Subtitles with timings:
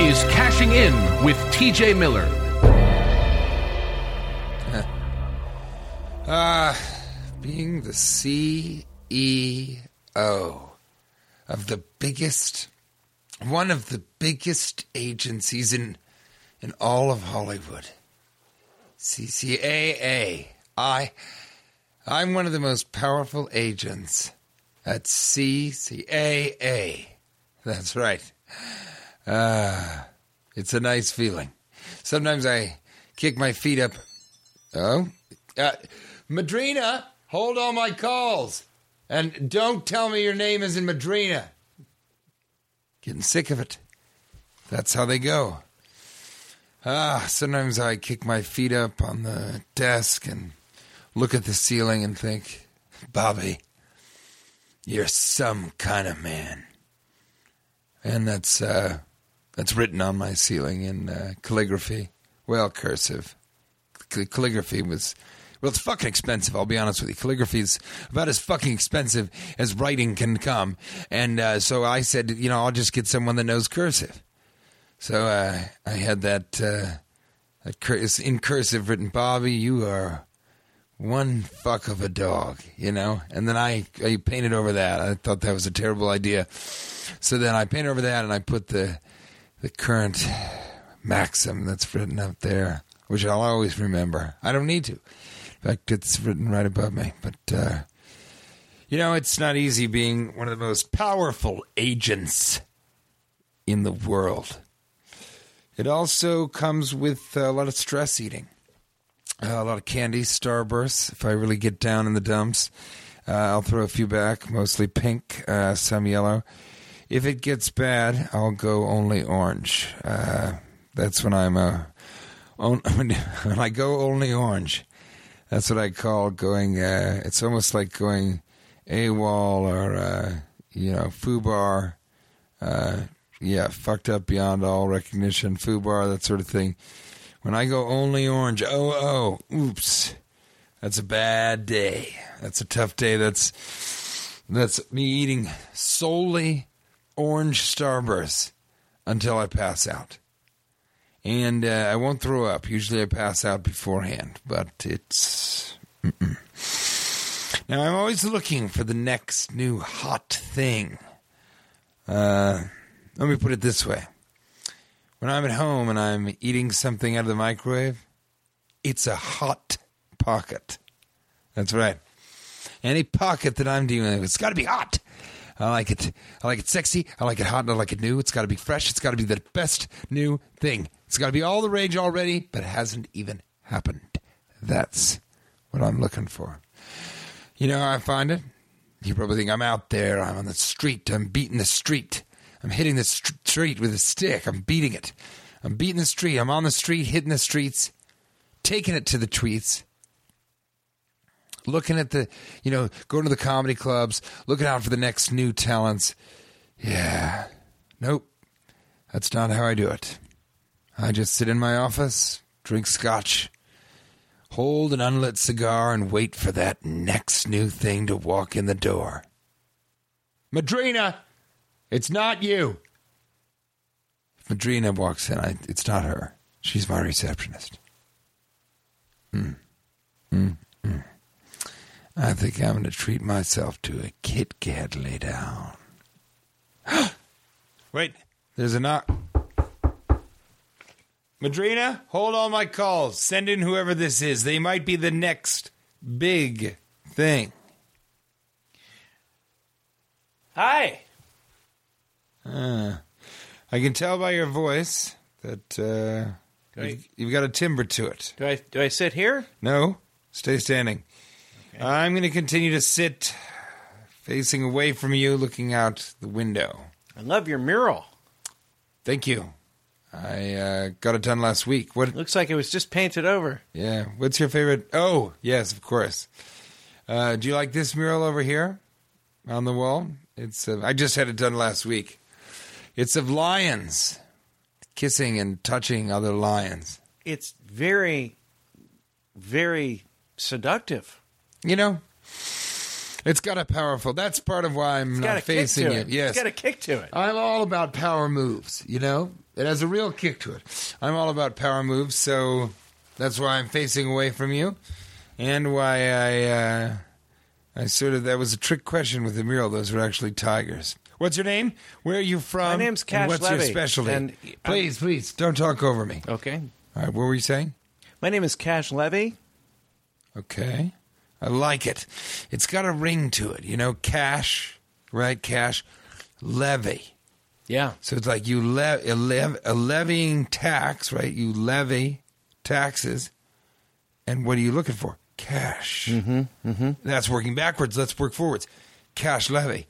[0.00, 0.92] Is Cashing In
[1.24, 2.28] with TJ Miller.
[6.28, 6.76] Ah,
[7.40, 8.84] being the CEO
[11.48, 12.66] of the biggest,
[13.44, 15.96] one of the biggest agencies in
[16.60, 17.86] in all of Hollywood,
[18.98, 20.48] CCAA.
[20.76, 21.12] I,
[22.06, 24.32] I'm one of the most powerful agents
[24.84, 27.06] at CCAA.
[27.64, 28.32] That's right.
[29.26, 30.08] Ah,
[30.54, 31.52] it's a nice feeling.
[32.02, 32.78] Sometimes I
[33.16, 33.92] kick my feet up.
[34.74, 35.08] Oh,
[35.58, 35.72] uh,
[36.28, 38.64] Madrina, hold all my calls.
[39.08, 41.44] And don't tell me your name is in Madrina.
[43.02, 43.78] Getting sick of it.
[44.70, 45.58] That's how they go.
[46.84, 50.52] Ah, sometimes I kick my feet up on the desk and
[51.14, 52.68] look at the ceiling and think,
[53.12, 53.58] Bobby,
[54.84, 56.64] you're some kind of man.
[58.04, 58.98] And that's uh,
[59.56, 62.10] that's written on my ceiling in uh, calligraphy.
[62.46, 63.34] Well, cursive.
[64.10, 65.14] Cal- calligraphy was
[65.60, 66.54] well, it's fucking expensive.
[66.54, 67.16] I'll be honest with you.
[67.16, 67.78] Calligraphy is
[68.10, 70.76] about as fucking expensive as writing can come.
[71.10, 74.22] And uh, so I said, you know, I'll just get someone that knows cursive.
[74.98, 76.98] So uh, I had that, uh,
[77.64, 80.26] that cur- in cursive written, Bobby, you are
[80.98, 83.20] one fuck of a dog, you know?
[83.30, 85.00] And then I, I painted over that.
[85.00, 86.46] I thought that was a terrible idea.
[87.20, 88.98] So then I painted over that and I put the,
[89.60, 90.28] the current
[91.02, 94.34] maxim that's written up there, which I'll always remember.
[94.42, 94.92] I don't need to.
[94.92, 97.12] In fact, it's written right above me.
[97.22, 97.78] But, uh,
[98.88, 102.60] you know, it's not easy being one of the most powerful agents
[103.66, 104.60] in the world.
[105.76, 108.48] It also comes with a lot of stress eating,
[109.42, 111.12] uh, a lot of candy, starbursts.
[111.12, 112.70] If I really get down in the dumps,
[113.28, 116.44] uh, I'll throw a few back, mostly pink, uh, some yellow.
[117.08, 119.88] If it gets bad, I'll go only orange.
[120.04, 120.54] Uh,
[120.94, 121.86] that's when I'm a.
[122.58, 124.84] On, when I go only orange,
[125.48, 126.80] that's what I call going.
[126.80, 128.42] Uh, it's almost like going
[128.88, 130.34] AWOL or uh,
[130.72, 131.94] you know FUBAR.
[132.60, 132.96] Uh,
[133.40, 136.74] yeah, fucked up beyond all recognition, FUBAR, that sort of thing.
[137.42, 140.14] When I go only orange, oh oh, oops,
[140.80, 142.16] that's a bad day.
[142.40, 143.16] That's a tough day.
[143.16, 146.66] That's that's me eating solely
[147.16, 148.52] orange starbursts
[149.06, 150.18] until I pass out.
[151.24, 152.70] And uh, I won't throw up.
[152.70, 155.76] Usually I pass out beforehand, but it's.
[156.04, 156.36] Mm-mm.
[157.68, 160.98] Now I'm always looking for the next new hot thing.
[162.06, 162.62] Uh,
[163.16, 164.04] let me put it this way.
[165.18, 168.06] When I'm at home and I'm eating something out of the microwave,
[168.84, 169.78] it's a hot
[170.18, 170.78] pocket.
[171.54, 171.98] That's right.
[172.84, 174.98] Any pocket that I'm dealing with, it's got to be hot.
[175.58, 176.12] I like it.
[176.42, 177.06] I like it sexy.
[177.18, 177.60] I like it hot.
[177.60, 178.18] And I like it new.
[178.18, 178.90] It's got to be fresh.
[178.90, 180.88] It's got to be the best new thing.
[181.06, 184.00] It's got to be all the rage already, but it hasn't even happened.
[184.62, 185.20] That's
[185.70, 186.60] what I'm looking for.
[187.56, 188.40] You know how I find it?
[189.02, 190.20] You probably think I'm out there.
[190.20, 191.10] I'm on the street.
[191.10, 192.22] I'm beating the street.
[192.62, 194.46] I'm hitting the st- street with a stick.
[194.46, 195.12] I'm beating it.
[195.62, 196.38] I'm beating the street.
[196.38, 197.92] I'm on the street, hitting the streets,
[198.62, 199.84] taking it to the tweets
[201.66, 202.28] looking at the,
[202.62, 206.14] you know, going to the comedy clubs, looking out for the next new talents.
[206.78, 207.46] Yeah.
[208.00, 208.28] Nope.
[209.12, 210.18] That's not how I do it.
[210.98, 213.50] I just sit in my office, drink scotch,
[214.52, 218.74] hold an unlit cigar and wait for that next new thing to walk in the
[218.74, 219.24] door.
[220.52, 221.16] Madrina,
[221.90, 222.78] it's not you.
[224.38, 226.36] If Madrina walks in, I, it's not her.
[226.60, 227.78] She's my receptionist.
[229.32, 229.52] Hmm.
[230.30, 230.48] Hmm.
[230.84, 230.98] Hmm.
[232.16, 235.76] I think I'm going to treat myself to a Kit Kat lay down.
[237.92, 238.12] Wait,
[238.56, 239.06] there's a knock.
[241.42, 243.20] Madrina, hold all my calls.
[243.20, 244.44] Send in whoever this is.
[244.44, 245.70] They might be the next
[246.16, 246.78] big
[247.10, 247.52] thing.
[250.54, 251.02] Hi.
[252.46, 252.96] Uh,
[253.70, 256.32] I can tell by your voice that uh,
[256.82, 258.32] you've, you've got a timber to it.
[258.38, 259.46] Do I do I sit here?
[259.60, 259.98] No,
[260.30, 261.02] stay standing.
[261.80, 263.34] I'm going to continue to sit
[264.22, 266.80] facing away from you, looking out the window.
[267.16, 268.04] I love your mural.
[269.04, 269.52] Thank you.
[270.12, 271.94] I uh, got it done last week.
[271.94, 272.14] What?
[272.14, 273.60] Looks like it was just painted over.
[273.72, 274.06] Yeah.
[274.16, 274.88] What's your favorite?
[274.92, 276.28] Oh, yes, of course.
[277.06, 278.80] Uh, do you like this mural over here
[279.46, 280.08] on the wall?
[280.36, 280.68] It's.
[280.68, 282.20] Uh, I just had it done last week.
[282.96, 284.18] It's of lions
[284.94, 287.00] kissing and touching other lions.
[287.24, 288.36] It's very,
[289.36, 290.04] very
[290.36, 291.20] seductive.
[291.66, 291.98] You know,
[293.24, 294.12] it's got a powerful.
[294.12, 295.92] That's part of why I'm not facing it.
[295.92, 296.08] it.
[296.08, 297.08] Yes, It's got a kick to it.
[297.12, 298.84] I'm all about power moves.
[298.86, 300.94] You know, it has a real kick to it.
[301.02, 302.70] I'm all about power moves, so
[303.16, 304.76] that's why I'm facing away from you,
[305.38, 306.92] and why I, uh,
[307.74, 309.68] I sort of that was a trick question with the mural.
[309.68, 310.94] Those were actually tigers.
[311.18, 311.72] What's your name?
[312.04, 312.78] Where are you from?
[312.78, 314.12] My name's And Cash What's your Levy, specialty?
[314.12, 316.22] and I'm- please, please, don't talk over me.
[316.28, 316.60] Okay.
[316.94, 317.74] All right, what were you saying?
[318.22, 319.34] My name is Cash Levy.
[320.36, 320.92] Okay.
[321.46, 322.06] I like it.
[322.50, 324.80] It's got a ring to it, you know, cash,
[325.12, 325.40] right?
[325.40, 325.84] Cash,
[326.42, 327.14] levy.
[327.68, 327.92] Yeah.
[328.00, 331.32] So it's like you le- a, lev- a levying tax, right?
[331.32, 332.22] You levy
[332.64, 333.30] taxes,
[334.26, 335.18] and what are you looking for?
[335.36, 336.08] Cash.
[336.10, 336.90] Mm-hmm, mm-hmm.
[337.04, 337.96] That's working backwards.
[337.96, 338.66] Let's work forwards.
[339.14, 339.86] Cash levy.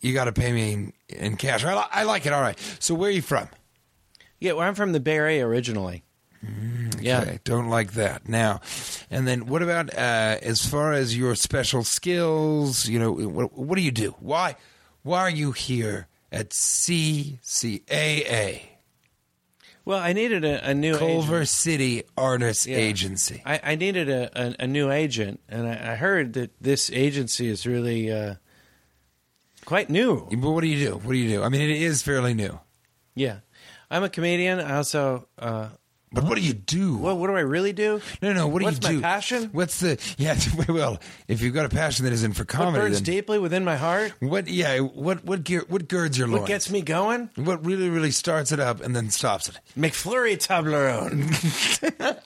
[0.00, 1.64] You got to pay me in, in cash.
[1.64, 2.32] I, li- I like it.
[2.32, 2.58] All right.
[2.78, 3.48] So where are you from?
[4.38, 6.04] Yeah, well, I'm from the Bay Area originally.
[7.00, 7.20] Yeah.
[7.22, 8.28] Okay, don't like that.
[8.28, 8.60] Now,
[9.10, 12.88] and then what about uh, as far as your special skills?
[12.88, 14.14] You know, what, what do you do?
[14.20, 14.56] Why,
[15.02, 16.50] why are you here at
[17.48, 18.62] CCAA,
[19.84, 21.48] Well, I needed a, a new Culver agent.
[21.48, 22.78] City Artists Yeah.
[22.78, 23.42] Agency?
[23.46, 27.48] I, I needed a, a, a new agent, and I, I heard that this agency
[27.48, 28.34] is really uh,
[29.64, 30.26] quite new.
[30.30, 30.96] But what do you do?
[30.96, 31.42] What do you do?
[31.44, 32.58] I mean, it is fairly new.
[33.14, 33.40] Yeah,
[33.90, 34.58] I'm a comedian.
[34.58, 35.28] I also.
[35.38, 35.68] Uh,
[36.14, 36.96] But what do you do?
[36.96, 38.00] well, what do I really do?
[38.22, 38.46] no, no.
[38.46, 39.00] What do What's you do?
[39.00, 39.50] my passion?
[39.52, 39.98] What's the?
[40.18, 40.38] Yeah.
[40.68, 43.64] Well, if you've got a passion that isn't for What comedy, burns then deeply within
[43.64, 44.12] my heart?
[44.20, 44.48] what?
[44.48, 44.78] Yeah.
[44.80, 45.24] What?
[45.24, 45.44] What?
[45.44, 46.48] Gear, what girds your What loins?
[46.48, 47.30] gets me going?
[47.36, 49.58] What really, really starts it up and then stops it?
[49.76, 51.20] McFlurry Toblerone.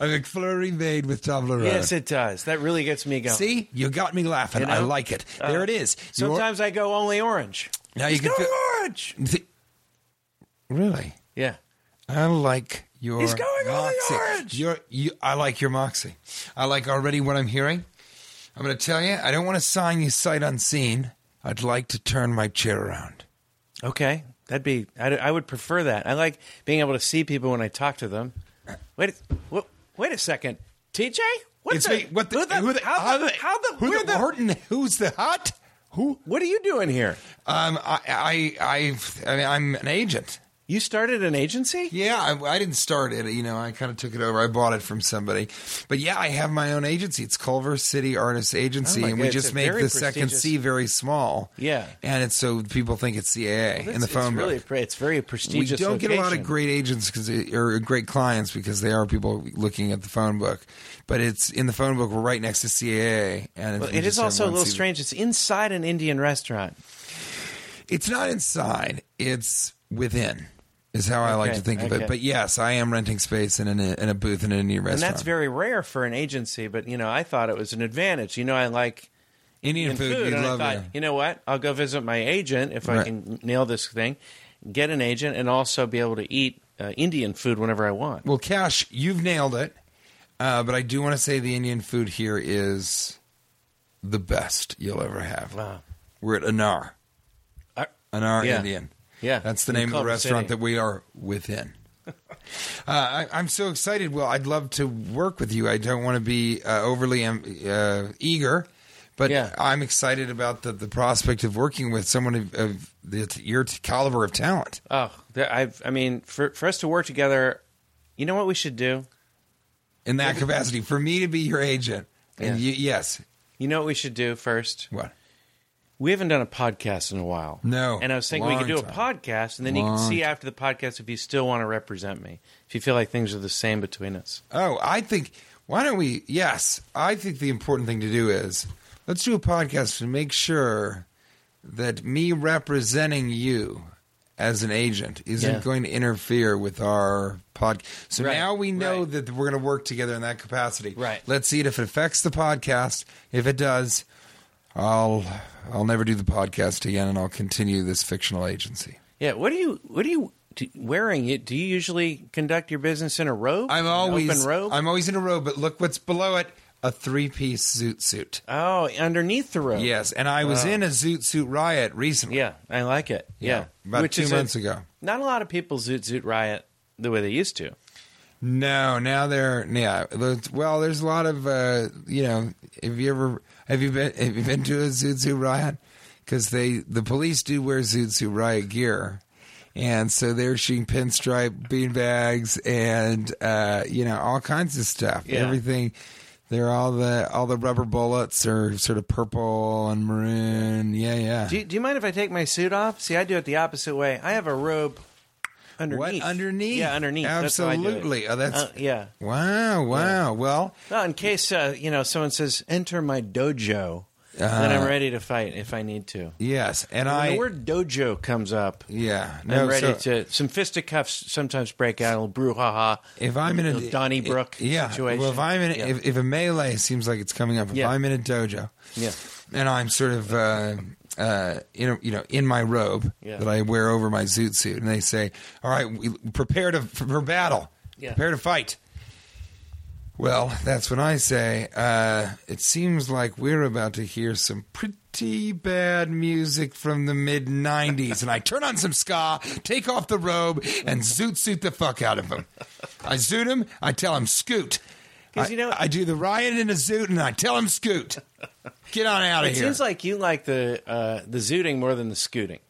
[0.00, 1.64] A McFlurry made with Toblerone.
[1.64, 2.44] yes, it does.
[2.44, 3.36] That really gets me going.
[3.36, 4.62] See, you got me laughing.
[4.62, 4.72] You know?
[4.72, 5.24] I like it.
[5.40, 5.96] Uh, there it is.
[6.16, 7.70] You're- Sometimes I go only orange.
[7.96, 9.14] now He's you can going feel- orange.
[9.26, 9.44] Th-
[10.70, 11.56] really, Yeah.
[12.08, 13.20] I like your.
[13.20, 14.14] He's going all the moxie.
[14.14, 14.58] orange.
[14.58, 16.14] Your, you, I like your moxie.
[16.56, 17.84] I like already what I'm hearing.
[18.56, 19.16] I'm going to tell you.
[19.22, 21.12] I don't want to sign you sight unseen.
[21.44, 23.24] I'd like to turn my chair around.
[23.84, 24.86] Okay, that'd be.
[24.98, 26.06] I, I would prefer that.
[26.06, 28.32] I like being able to see people when I talk to them.
[28.96, 29.14] Wait,
[29.50, 29.64] wait,
[29.96, 30.58] wait a second,
[30.92, 31.18] TJ.
[31.62, 32.06] What it's the, me.
[32.10, 32.40] What the?
[32.40, 32.84] who the, who the?
[32.84, 33.76] how, the, how the?
[33.76, 34.18] Who the?
[34.18, 34.56] Horton?
[34.68, 35.52] Who's the hot?
[35.92, 36.18] Who?
[36.24, 37.16] What are you doing here?
[37.46, 40.40] Um, I, I, I, I mean, I'm an agent.
[40.70, 41.88] You started an agency?
[41.92, 43.24] Yeah, I, I didn't start it.
[43.24, 44.38] You know, I kind of took it over.
[44.38, 45.48] I bought it from somebody.
[45.88, 47.24] But yeah, I have my own agency.
[47.24, 50.86] It's Culver City Artists Agency, Oh and God, we just make the second C very
[50.86, 51.50] small.
[51.56, 51.86] Yeah.
[52.02, 54.66] and it's so people think it's CAA in the phone it's book.
[54.66, 55.80] pre- it's very prestigious.
[55.80, 59.06] We don't get a lot of great agents because or great clients because they are
[59.06, 60.66] people looking at the phone book.
[61.06, 62.10] But it's in the phone book.
[62.10, 65.00] We're right next to CAA, and Well, it is also a little C- strange.
[65.00, 66.76] It's inside an Indian restaurant.
[67.88, 70.46] It's not inside; it's within.
[70.94, 72.04] Is how I like Okay, to think of okay.
[72.04, 72.08] it.
[72.08, 75.02] But yes, I am renting space in, a, in a booth in an Indian restaurant.
[75.04, 77.82] And that's very rare for an agency, but you know, I thought it was an
[77.82, 78.38] advantage.
[78.38, 79.10] You know, I like
[79.62, 80.16] Indian food.
[80.16, 80.90] you and love I thought, it.
[80.94, 81.42] you know what?
[81.46, 83.04] I'll go visit my agent if I Right.
[83.06, 84.16] can nail this thing,
[84.72, 88.24] get an agent, and also be able to eat uh, Indian food whenever I want.
[88.24, 89.76] Well, Cash, you've nailed it.
[90.40, 93.18] Uh, but I do want to say the Indian food here is
[94.02, 95.54] the best you'll ever have.
[95.54, 95.82] Wow.
[96.22, 96.92] We're at Anar.
[97.76, 98.58] Uh, Anar yeah.
[98.58, 98.88] Indian.
[99.20, 101.74] Yeah, That's the name of the restaurant that we are within.
[102.06, 102.12] uh,
[102.86, 104.12] I, I'm so excited.
[104.12, 105.68] Well, I'd love to work with you.
[105.68, 108.66] I don't want to be uh, overly um, uh, eager,
[109.16, 109.54] but Yeah.
[109.58, 114.24] I'm excited about the, the prospect of working with someone of, of the, your caliber
[114.24, 114.80] of talent.
[114.90, 117.60] Oh, I've, I mean, for for us to work together,
[118.16, 119.04] you know what we should do?
[120.06, 122.06] in that capacity for me to be your agent.
[122.38, 122.70] And Yeah.
[122.70, 123.20] you, yes,
[123.58, 124.88] You know what we should do first?
[124.90, 125.12] what?
[126.00, 127.58] We haven't done a podcast in a while.
[127.64, 129.18] No, And I was thinking we could do a time.
[129.20, 131.66] podcast, and then you can Long see after the podcast if you still want to
[131.66, 132.38] represent me.
[132.68, 134.42] If you feel like things are the same between us.
[134.52, 135.32] Oh, I think.
[135.66, 136.22] Why don't we?
[136.26, 138.66] Yes, I think the important thing to do is
[139.06, 141.06] let's do a podcast to make sure
[141.64, 143.82] that me representing you
[144.38, 145.60] as an agent isn't Yeah.
[145.60, 147.82] going to interfere with our podcast.
[148.08, 149.10] So Right, now we know right.
[149.10, 150.94] that we're going to work together in that capacity.
[150.96, 151.20] Right.
[151.26, 153.04] Let's see if it affects the podcast.
[153.32, 154.04] If it does,
[154.78, 155.24] I'll
[155.72, 158.98] I'll never do the podcast again, and I'll continue this fictional agency.
[159.20, 159.32] Yeah.
[159.32, 159.80] What do you?
[159.82, 161.28] What are you do, wearing?
[161.28, 161.44] It?
[161.44, 163.70] Do you usually conduct your business in a robe?
[163.70, 164.72] I'm always robe.
[164.72, 166.46] I'm always in a robe, but look what's below it:
[166.82, 168.40] a three piece zoot suit.
[168.48, 169.80] oh, underneath the robe.
[169.82, 170.70] Yes, and I was Wow.
[170.70, 172.36] in a Zoot Suit Riot recently.
[172.38, 173.28] Yeah, I like it.
[173.40, 174.82] Yeah, about Which two is a- months ago.
[175.02, 176.64] Not a lot of people zoot zoot riot
[176.98, 177.72] the way they used to.
[178.40, 180.04] No, now they're yeah.
[180.52, 182.52] Well, there's a lot of uh, you know.
[182.84, 185.76] Have you ever have you been have you been to a Zoot Suit Riot?
[186.24, 189.20] Because they the police do wear Zoot Suit Riot gear.
[189.76, 195.24] And so they're shooting pinstripe beanbags and uh, you know all kinds of stuff.
[195.26, 195.40] Yeah.
[195.40, 195.92] Everything.
[196.50, 200.94] They're all the all the rubber bullets are sort of purple and maroon.
[200.94, 201.48] Yeah, yeah.
[201.48, 203.00] Do you, do you mind if I take my suit off?
[203.00, 204.18] See, I do it the opposite way.
[204.22, 204.98] I have a robe
[205.78, 206.22] underneath.
[206.22, 206.78] What underneath?
[206.78, 207.26] Yeah, underneath.
[207.26, 207.86] That's how I do.
[207.86, 208.28] Absolutely.
[208.28, 209.06] Oh, that's Uh, yeah.
[209.20, 210.32] wow, wow.
[210.34, 214.04] Well, Well, in case uh, you know someone says enter my dojo,
[214.34, 216.30] then I'm ready to fight if I need to.
[216.38, 219.38] yes, and When Uh, I the word dojo comes up, yeah.
[219.48, 220.30] I'm ready so to.
[220.30, 222.98] Some fisticuffs sometimes break out, a little brouhaha.
[223.18, 225.20] if I'm in a little Donnybrook yeah, situation.
[225.22, 225.86] Well, if I'm in, Yeah.
[225.86, 227.88] if, if a melee seems like it's coming up, if Yeah.
[227.88, 229.10] I'm in a dojo Yeah,
[229.52, 230.76] and I'm sort of uh,
[231.18, 233.36] uh, in a, you know in my robe Yeah.
[233.38, 235.32] that I wear over my zoot suit, and they say,
[235.62, 238.10] "All right, we prepare to for, for battle, Yeah.
[238.14, 238.76] prepare to fight."
[240.16, 245.52] Well, that's when I say, uh, it seems like we're about to hear some pretty
[245.52, 248.22] bad music from the mid 90s.
[248.22, 252.02] And I turn on some ska, take off the robe, and zoot suit the fuck
[252.02, 252.46] out of him.
[253.04, 254.80] I zoot him, I tell him scoot.
[255.40, 258.18] I, you know- I do the riot in a zoot, and I tell him scoot.
[258.92, 259.64] Get on out of it here.
[259.64, 262.60] seems like you like the uh, the zooting more than the scooting.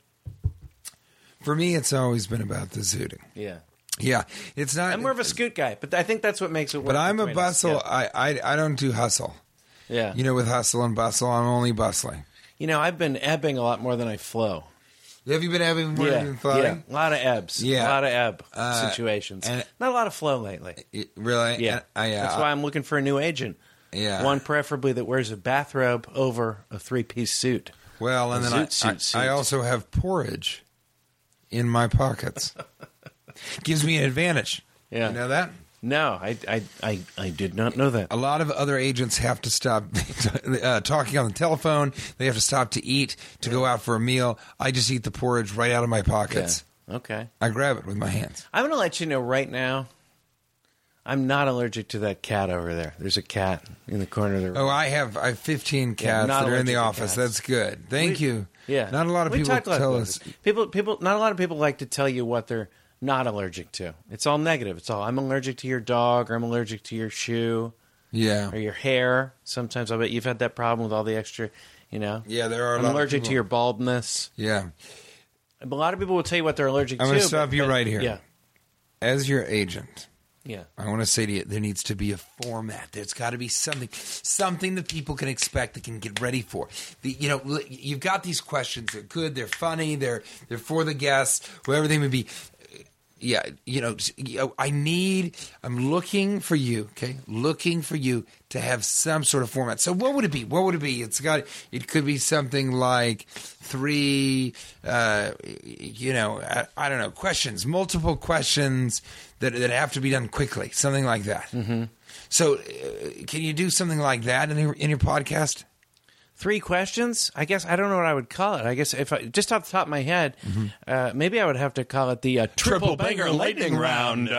[1.42, 3.20] For me, it's always been about the zooting.
[3.34, 3.58] Yeah,
[4.00, 4.24] Yeah,
[4.56, 4.92] it's not.
[4.92, 6.86] I'm more of a scoot guy, but I think that's what makes it work.
[6.86, 7.80] But I'm a bustle.
[7.84, 9.34] I, I I don't do hustle.
[9.88, 10.14] Yeah, yeah.
[10.14, 12.24] You know, with hustle and bustle, I'm only bustling.
[12.58, 14.64] You know, I've been ebbing a lot more than I flow.
[15.26, 16.84] Have you been having more yeah, than flooding?
[16.88, 17.62] yeah, a lot of ebbs.
[17.62, 17.86] Yeah.
[17.86, 19.46] a lot of ebb Uh, situations.
[19.46, 20.84] and- Not a lot of flow lately.
[20.92, 21.62] It- really?
[21.64, 23.58] Yeah, I, uh, that's why I'm looking for a new agent.
[23.92, 24.22] Yeah.
[24.22, 27.70] one preferably that wears a bathrobe over a three piece suit.
[27.98, 29.18] Well, and A then I, suit suit.
[29.18, 30.62] I also have porridge
[31.50, 32.54] in my pockets.
[33.64, 34.62] Gives me an advantage.
[34.90, 35.08] Yeah.
[35.08, 35.50] You know that?
[35.80, 38.08] No, I, I, I, I did not know that.
[38.10, 39.84] A lot of other agents have to stop
[40.62, 41.92] uh, talking on the telephone.
[42.18, 44.38] They have to stop to eat, to go out for a meal.
[44.58, 46.64] I just eat the porridge right out of my pockets.
[46.88, 46.96] Yeah.
[46.96, 47.28] Okay.
[47.40, 48.44] I grab it with my hands.
[48.52, 49.86] I'm going to let you know right now.
[51.06, 52.94] I'm not allergic to that cat over there.
[52.98, 54.56] There's a cat in the corner of the room.
[54.58, 57.14] Oh, I have I have 15 cats not that are in the office.
[57.14, 57.14] cats.
[57.14, 57.88] That's good.
[57.88, 58.46] Thank We- you.
[58.66, 60.18] Yeah, Not a lot of people talked a lot tell us.
[60.44, 62.68] People, people, not a lot of people like to tell you what they're
[63.00, 63.94] not allergic to.
[64.10, 64.76] It's all negative.
[64.76, 67.72] It's all I'm allergic to your dog, or I'm allergic to your shoe,
[68.10, 68.50] Yeah.
[68.50, 69.34] or your hair.
[69.44, 71.50] Sometimes I bet you've had that problem with all the extra,
[71.90, 72.22] you know.
[72.26, 74.30] Yeah, there are a I'm lot of allergic to your baldness.
[74.36, 74.70] Yeah.
[75.60, 77.14] A lot of people will tell you what they're allergic I'm to.
[77.14, 78.00] gonna stop but- you but- right here.
[78.00, 78.18] Yeah,
[79.02, 80.08] As your agent,
[80.44, 80.64] yeah.
[80.76, 82.88] I want to say to you, there needs to be a format.
[82.92, 86.68] There's got to be something, something that people can expect, that can get ready for.
[87.02, 88.92] The, you know, you've got these questions.
[88.92, 89.34] They're good.
[89.34, 89.94] They're funny.
[89.96, 92.26] They're they're for the guests, whoever they may be.
[93.20, 95.36] Yeah, you know, s- you know, I need.
[95.62, 96.84] I'm looking for you.
[96.92, 99.80] Okay, looking for you to have some sort of format.
[99.80, 100.44] So, what would it be?
[100.44, 101.02] What would it be?
[101.02, 101.44] It's got.
[101.72, 104.54] It could be something like three.
[104.84, 105.32] Uh,
[105.64, 107.10] you know, I, I don't know.
[107.10, 109.02] Questions, multiple questions
[109.40, 110.70] that that have to be done quickly.
[110.70, 111.48] Something like that.
[111.50, 111.84] Mm-hmm.
[112.28, 112.58] So, uh,
[113.26, 115.64] can you do something like that in your in your podcast?
[116.40, 117.32] Three questions.
[117.34, 118.64] I guess I don't know what I would call it.
[118.64, 120.66] I guess if I, just off the top of my head, Mm-hmm.
[120.86, 124.28] uh, maybe I would have to call it the uh, triple, banger lightning round.
[124.30, 124.36] Uh,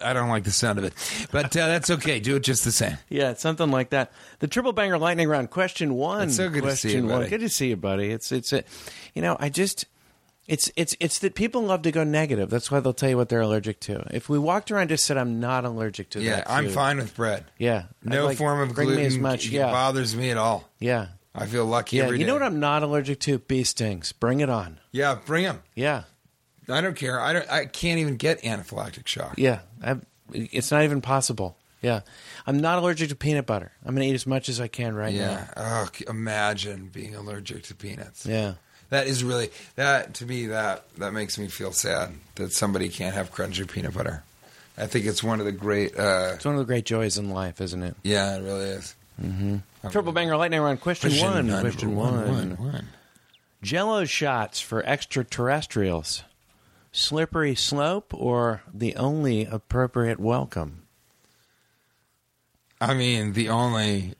[0.00, 0.92] I don't like the sound of it,
[1.30, 2.18] but uh, that's okay.
[2.18, 2.96] Do it just the same.
[3.08, 4.10] Yeah, it's something like that.
[4.40, 5.50] The triple banger lightning round.
[5.50, 6.28] Question one.
[6.28, 7.18] It's so good to see you, one.
[7.20, 7.30] buddy.
[7.30, 8.10] Good to see you, buddy.
[8.10, 8.64] It's it's a,
[9.14, 9.86] you know, I just.
[10.48, 12.50] It's it's it's that people love to go negative.
[12.50, 14.06] That's why they'll tell you what they're allergic to.
[14.14, 16.74] If we walked around and just said I'm not allergic to Yeah, that, I'm food,"
[16.74, 17.46] fine with bread.
[17.58, 19.46] Yeah, No I'd like- form of bring gluten me as much.
[19.46, 20.70] it Yeah, bothers me at all.
[20.78, 22.04] yeah, I feel lucky yeah.
[22.04, 23.38] every You know what I'm not allergic to?
[23.40, 24.12] Bee stings.
[24.12, 24.78] Bring it on.
[24.92, 25.62] Yeah, bring them.
[25.74, 26.04] Yeah,
[26.68, 27.20] I don't care.
[27.20, 27.50] I don't.
[27.50, 29.34] I can't even get anaphylactic shock.
[29.38, 29.96] Yeah, I,
[30.32, 31.56] it's not even possible.
[31.82, 32.00] Yeah,
[32.46, 33.72] I'm not allergic to peanut butter.
[33.84, 35.20] I'm gonna eat as much as I can right now.
[35.20, 35.46] Yeah.
[35.56, 38.26] Oh, imagine being allergic to peanuts.
[38.26, 38.32] now.
[38.32, 38.54] Yeah.
[38.90, 40.46] That is really that to me.
[40.46, 44.22] That that makes me feel sad that somebody can't have crunchy peanut butter.
[44.78, 45.98] I think it's one of the great.
[45.98, 47.96] Uh, It's one of the great joys in life, isn't it?
[48.02, 48.94] yeah, it really is.
[49.22, 49.88] Mm-hmm.
[49.90, 50.80] Triple banger lightning round.
[50.80, 51.46] Question, one.
[51.46, 52.28] number Question one.
[52.28, 52.88] one, one.
[53.62, 56.22] Jello shots for extraterrestrials.
[56.92, 60.82] Slippery slope or the only appropriate welcome?
[62.80, 64.14] I mean, the only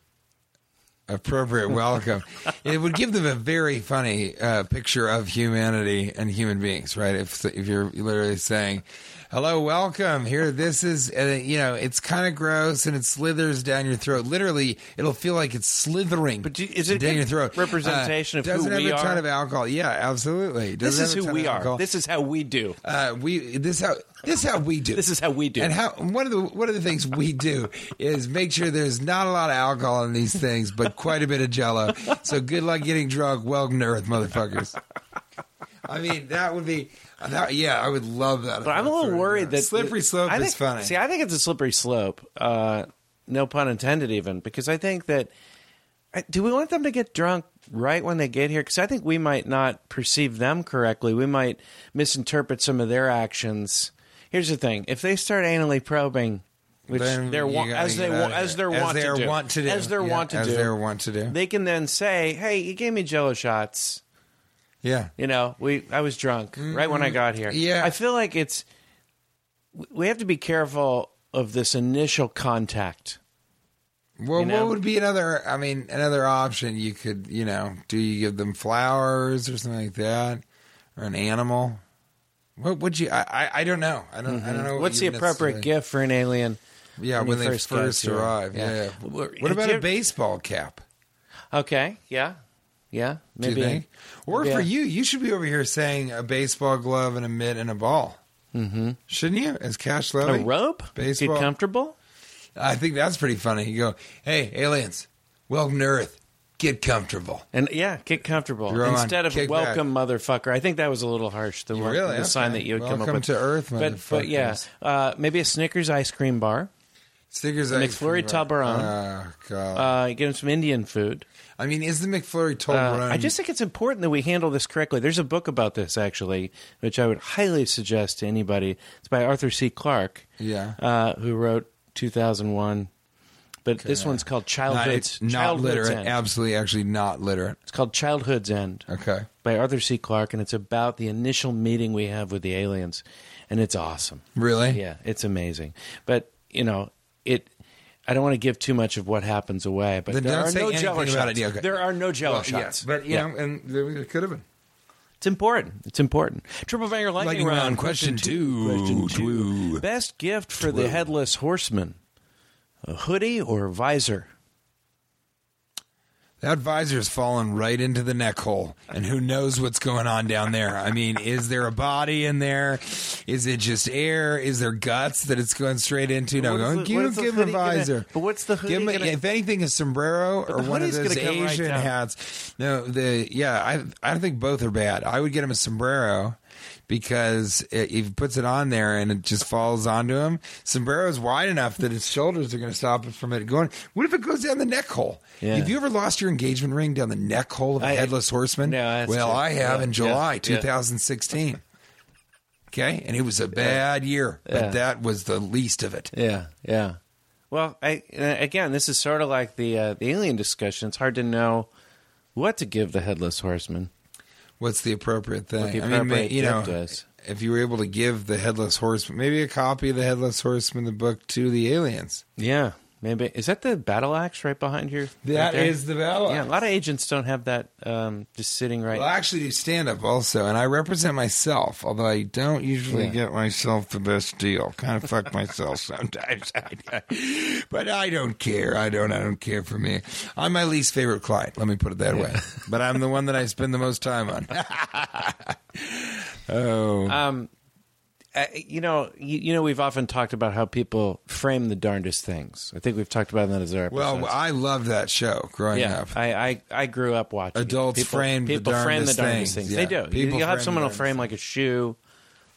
[1.09, 2.23] appropriate welcome.
[2.65, 7.15] it would give them a very funny uh, picture of humanity and human beings, right?
[7.15, 8.83] If if you're literally saying,
[9.31, 13.63] "Hello, welcome here," this is uh, you know, it's kind of gross and it slithers
[13.63, 14.27] down your throat.
[14.27, 16.43] Literally, it'll feel like it's slithering.
[16.43, 17.57] But do- is it down your throat?
[17.57, 19.19] representation Uh, of who doesn't we have a ton are?
[19.19, 19.69] of alcohol.
[19.69, 20.77] Yeah, absolutely.
[20.77, 21.77] This Doesn't is who we are.
[21.79, 22.75] This is how we do.
[22.85, 24.95] Uh, we this how this how we do.
[24.95, 25.63] This is how we do.
[25.63, 27.69] And how one of the one of the things we do
[27.99, 31.27] is make sure there's not a lot of alcohol in these things, but quite a
[31.27, 31.93] bit of Jello.
[32.23, 33.45] So good luck getting drunk.
[33.45, 34.79] Welcome to Earth, motherfuckers.
[35.89, 36.91] I mean, that would be.
[37.27, 38.65] That, yeah, I would love that.
[38.65, 40.83] But I'm a little worried that slippery slope I is think, funny.
[40.83, 42.27] See, I think it's a slippery slope.
[42.37, 42.87] Uh,
[43.27, 45.29] no pun intended, even because I think that.
[46.31, 48.61] Do we want them to get drunk right when they get here?
[48.63, 51.13] Because I think we might not perceive them correctly.
[51.13, 51.61] We might
[51.93, 53.91] misinterpret some of their actions.
[54.31, 56.43] Here's the thing: if they start anally probing,
[56.87, 58.97] which Then they're wa- as they wa- as they're As want
[59.51, 61.29] to do, as they're Yeah, want to as do, they're want to do.
[61.31, 64.01] they can then say, "Hey, you gave me Jello shots."
[64.87, 65.09] Yeah.
[65.19, 67.49] You know, we I was drunk right when I got here.
[67.51, 67.59] Mm-hmm.
[67.59, 67.83] Yeah.
[67.85, 68.65] I feel like it's
[69.91, 73.19] we have to be careful of this initial contact.
[74.19, 74.65] Well, You know?
[74.65, 75.47] what would be another?
[75.47, 79.79] I mean, another option you could, you know, do you give them flowers or something
[79.79, 80.43] like that,
[80.97, 81.79] or an animal?
[82.57, 83.11] What would you?
[83.11, 84.05] I, I, I don't know.
[84.13, 84.43] I don't.
[84.43, 84.75] I don't know.
[84.75, 86.57] what What's the appropriate gift for an alien?
[86.99, 88.57] Yeah, when when, they first first, arrive.
[88.57, 88.85] Yeah.
[88.85, 88.91] Yeah.
[89.11, 90.81] What about you- a baseball cap?
[91.53, 92.35] Okay, yeah,
[92.91, 93.87] yeah, maybe.
[94.27, 97.29] Or maybe for you, you should be over here saying a baseball glove and a
[97.29, 98.19] mitt and a ball.
[98.55, 98.93] Mm-hmm.
[99.07, 99.57] Shouldn't you?
[99.61, 100.83] As Cash a rope.
[100.95, 101.35] baseball.
[101.37, 101.97] Get comfortable.
[102.57, 103.65] I think that's pretty funny.
[103.71, 103.95] You go,
[104.25, 105.09] hey, aliens,
[105.49, 106.21] welcome to Earth.
[106.59, 107.43] Get comfortable.
[107.53, 110.51] And yeah, get comfortable You're on instead of welcome, motherfucker.
[110.51, 111.65] I think that was a little harsh.
[111.65, 112.17] The, Really?
[112.17, 113.25] the sign that you would come up Welcome with.
[113.25, 116.71] to Earth, but but yeah, uh, maybe a Snickers ice cream bar.
[117.29, 117.71] Stickers.
[117.71, 118.23] The McFlurry.
[118.23, 118.81] Toblerone.
[118.81, 119.77] Oh god.
[119.79, 121.27] Uh, get him some Indian food.
[121.59, 124.67] I mean, is the McFlurry Uh, I just think it's important that we handle this
[124.67, 125.01] correctly.
[125.01, 128.77] There's a book about this actually, which I would highly suggest to anybody.
[128.99, 129.71] It's by Arthur C.
[129.71, 130.75] Clarke, yeah.
[130.79, 132.89] uh, who wrote 2001.
[133.65, 135.99] But this one's called Not, Childhood's it's not Childhood's literate.
[135.99, 136.09] End.
[136.09, 137.57] Absolutely, actually, not literate.
[137.63, 139.23] It's called Childhood's End Okay.
[139.43, 139.99] by Arthur C.
[139.99, 143.03] Clarke, and it's about the initial meeting we have with the aliens,
[143.51, 144.23] and it's awesome.
[144.37, 144.71] Really?
[144.81, 145.75] Yeah, it's amazing.
[146.05, 146.91] But you know,
[147.27, 147.49] it.
[148.09, 150.53] I don't want to give too much of what happens away, but Then there are
[150.53, 151.31] no Jello about shots.
[151.33, 151.37] it.
[151.39, 151.61] Yeah, okay.
[151.61, 152.53] There are no Jello Well, shots.
[152.53, 153.27] yes, but you Yeah.
[153.27, 154.45] know, and there it could have been.
[155.17, 155.75] It's important.
[155.87, 156.45] It's important.
[156.67, 157.59] Triple banger lightning, Lightning round.
[157.59, 158.69] round, question two.
[158.69, 159.73] Question two.
[159.73, 159.81] Two.
[159.81, 161.95] Best gift for the headless horseman:
[162.85, 164.29] a hoodie or a visor?
[166.41, 170.53] That visor's fallen right into the neck hole, and who knows what's going on down
[170.53, 170.77] there?
[170.77, 172.79] I mean, is there a body in there?
[173.27, 174.37] Is it just air?
[174.39, 176.43] Is there guts that it's going straight into?
[176.43, 178.07] No, What is go, the- give, him- give him a hoodie gonna- visor.
[178.13, 181.09] but what's the hoodie Give him, gonna- if anything, a sombrero or one of those
[181.15, 182.53] gonna right Asian hats.
[182.59, 185.05] No, the yeah, I I don't think both are bad.
[185.05, 186.37] I would get him a sombrero
[186.89, 190.41] because it, he puts it on there and it just falls onto him.
[190.65, 193.71] Sombrero is wide enough that his shoulders are going to stop it from it going.
[193.95, 195.21] What if it goes down the neck hole?
[195.41, 195.57] Yeah.
[195.57, 198.29] Have you ever lost your engagement ring down the neck hole of a I- headless
[198.31, 198.71] horseman?
[198.71, 199.37] No, that's well, true.
[199.39, 201.61] I have Yeah, in July yeah, 2016.
[202.69, 204.71] Okay, and it was a bad year, but Yeah.
[204.71, 206.11] that was the least of it.
[206.17, 206.95] Yeah, yeah.
[207.49, 210.89] Well, I uh, again, this is sort of like the uh, the alien discussion.
[210.89, 211.69] It's hard to know
[212.35, 213.91] what to give the headless horseman.
[214.59, 215.81] What's the appropriate thing?
[215.81, 217.05] The I mean, you know, is.
[217.27, 220.41] if you were able to give the headless horseman, maybe a copy of the headless
[220.41, 222.25] horseman, the book to the aliens.
[222.37, 225.09] Yeah, maybe is that the battle axe right behind here?
[225.27, 226.31] That is the battle.
[226.31, 228.99] Yeah, a lot of agents don't have that um, just sitting right.
[228.99, 233.05] Well, I actually do stand up also, and I represent myself, although I don't usually
[233.07, 233.11] Yeah.
[233.11, 234.73] get myself the best deal.
[234.77, 236.53] Kind of fuck myself sometimes,
[237.71, 238.77] but I don't care.
[238.77, 239.13] I don't.
[239.13, 240.01] I don't care for me.
[240.37, 241.57] I'm my least favorite client.
[241.59, 242.35] Let me put it that way.
[242.69, 244.47] But I'm the one that I spend the most time on.
[246.49, 247.49] oh, Um,
[248.55, 252.73] you know, you, you know, we've often talked about how people frame the darndest things.
[252.77, 254.27] I think we've talked about that as our well.
[254.27, 256.09] I loved that show growing yeah, up.
[256.17, 257.65] I, I I grew up watching it.
[257.65, 259.69] Adults people, framed the people frame the darndest things.
[259.69, 259.75] things.
[259.75, 260.05] They do.
[260.05, 261.97] people you, will have someone will frame like a shoe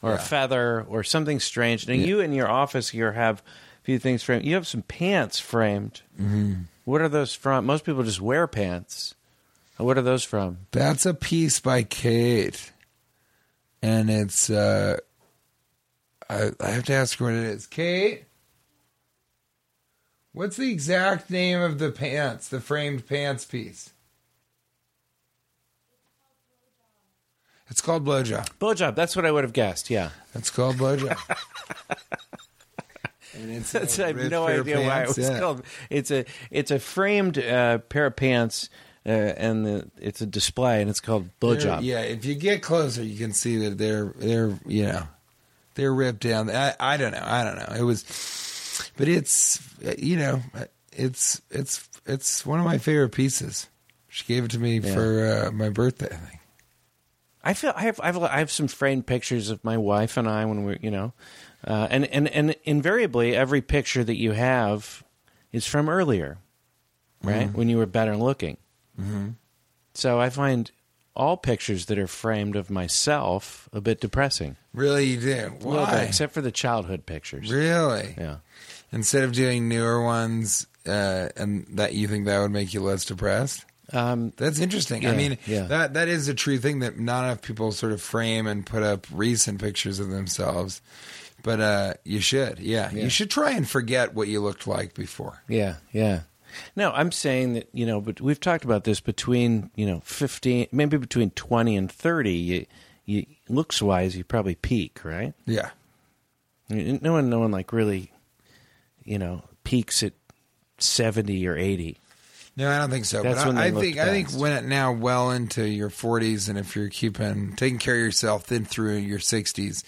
[0.02, 1.88] or a feather or something strange.
[1.88, 3.42] Now you in your office here have
[3.82, 4.44] a few things framed.
[4.44, 6.02] You have some pants framed.
[6.20, 6.54] Mm-hmm.
[6.84, 7.66] What are those from?
[7.66, 9.14] Most people just wear pants.
[9.76, 10.58] What are those from?
[10.72, 12.72] That's a piece by Kate,
[13.80, 14.50] and it's.
[14.50, 14.98] uh
[16.30, 17.66] I, I have to ask her what it is.
[17.66, 18.24] Kate,
[20.32, 23.90] what's the exact name of the pants, the framed pants piece?
[27.68, 28.48] It's called blowjob.
[28.60, 28.94] Blowjob.
[28.94, 29.90] That's what I would have guessed.
[29.90, 30.10] Yeah.
[30.34, 31.18] It's called blowjob.
[33.34, 35.38] and it's That's, I have no idea why it was yeah.
[35.40, 35.64] called.
[35.88, 38.70] It's a it's a framed uh, pair of pants,
[39.04, 41.82] uh, and the, it's a display, and it's called blowjob.
[41.82, 45.06] Yeah, if you get closer, you can see that they're they're you know
[45.80, 46.50] they're ripped down.
[46.50, 47.22] I, I don't know.
[47.24, 47.74] I don't know.
[47.76, 49.60] It was, but it's
[49.98, 50.42] you know
[50.92, 53.68] it's it's it's one of my favorite pieces.
[54.08, 54.94] She gave it to me Yeah.
[54.94, 56.06] for uh, my birthday.
[56.06, 56.40] I think.
[57.42, 60.28] I feel I have I have I have some framed pictures of my wife and
[60.28, 61.12] I when we're you know,
[61.66, 65.02] uh, and and and invariably every picture that you have
[65.52, 66.38] is from earlier,
[67.22, 67.56] right Mm-hmm.
[67.58, 68.58] when you were better looking.
[69.00, 69.28] Mm-hmm.
[69.94, 70.70] So I find
[71.14, 74.56] all pictures that are framed of myself a bit depressing.
[74.72, 75.32] Really, you do.
[75.32, 76.04] A bit, Why?
[76.08, 77.52] except for the childhood pictures.
[77.52, 78.14] really?
[78.16, 78.36] Yeah.
[78.92, 83.04] Instead of doing newer ones, uh, and that you think that would make you less
[83.04, 83.64] depressed.
[83.92, 85.06] Um, That's interesting.
[85.06, 85.62] I mean, yeah.
[85.64, 88.82] that that is a true thing that not enough people sort of frame and put
[88.82, 90.80] up recent pictures of themselves.
[91.42, 92.90] But uh, you should, yeah.
[92.92, 93.04] Yeah.
[93.04, 95.42] You should try and forget what you looked like before.
[95.48, 96.20] Yeah, yeah.
[96.76, 100.68] No, I'm saying that you know, but we've talked about this between you know 15,
[100.72, 102.32] maybe between 20 and 30.
[102.32, 102.66] You,
[103.04, 105.34] you looks wise, you probably peak, right?
[105.46, 105.70] Yeah,
[106.68, 108.12] No one, no one like really,
[109.04, 110.12] you know, peaks at
[110.78, 111.98] 70 or 80.
[112.56, 113.22] no, I don't think so.
[113.22, 115.90] That's but when I, they I think I think when it now well into your
[115.90, 119.82] 40s, and if you're keeping taking care of yourself, then through your 60s,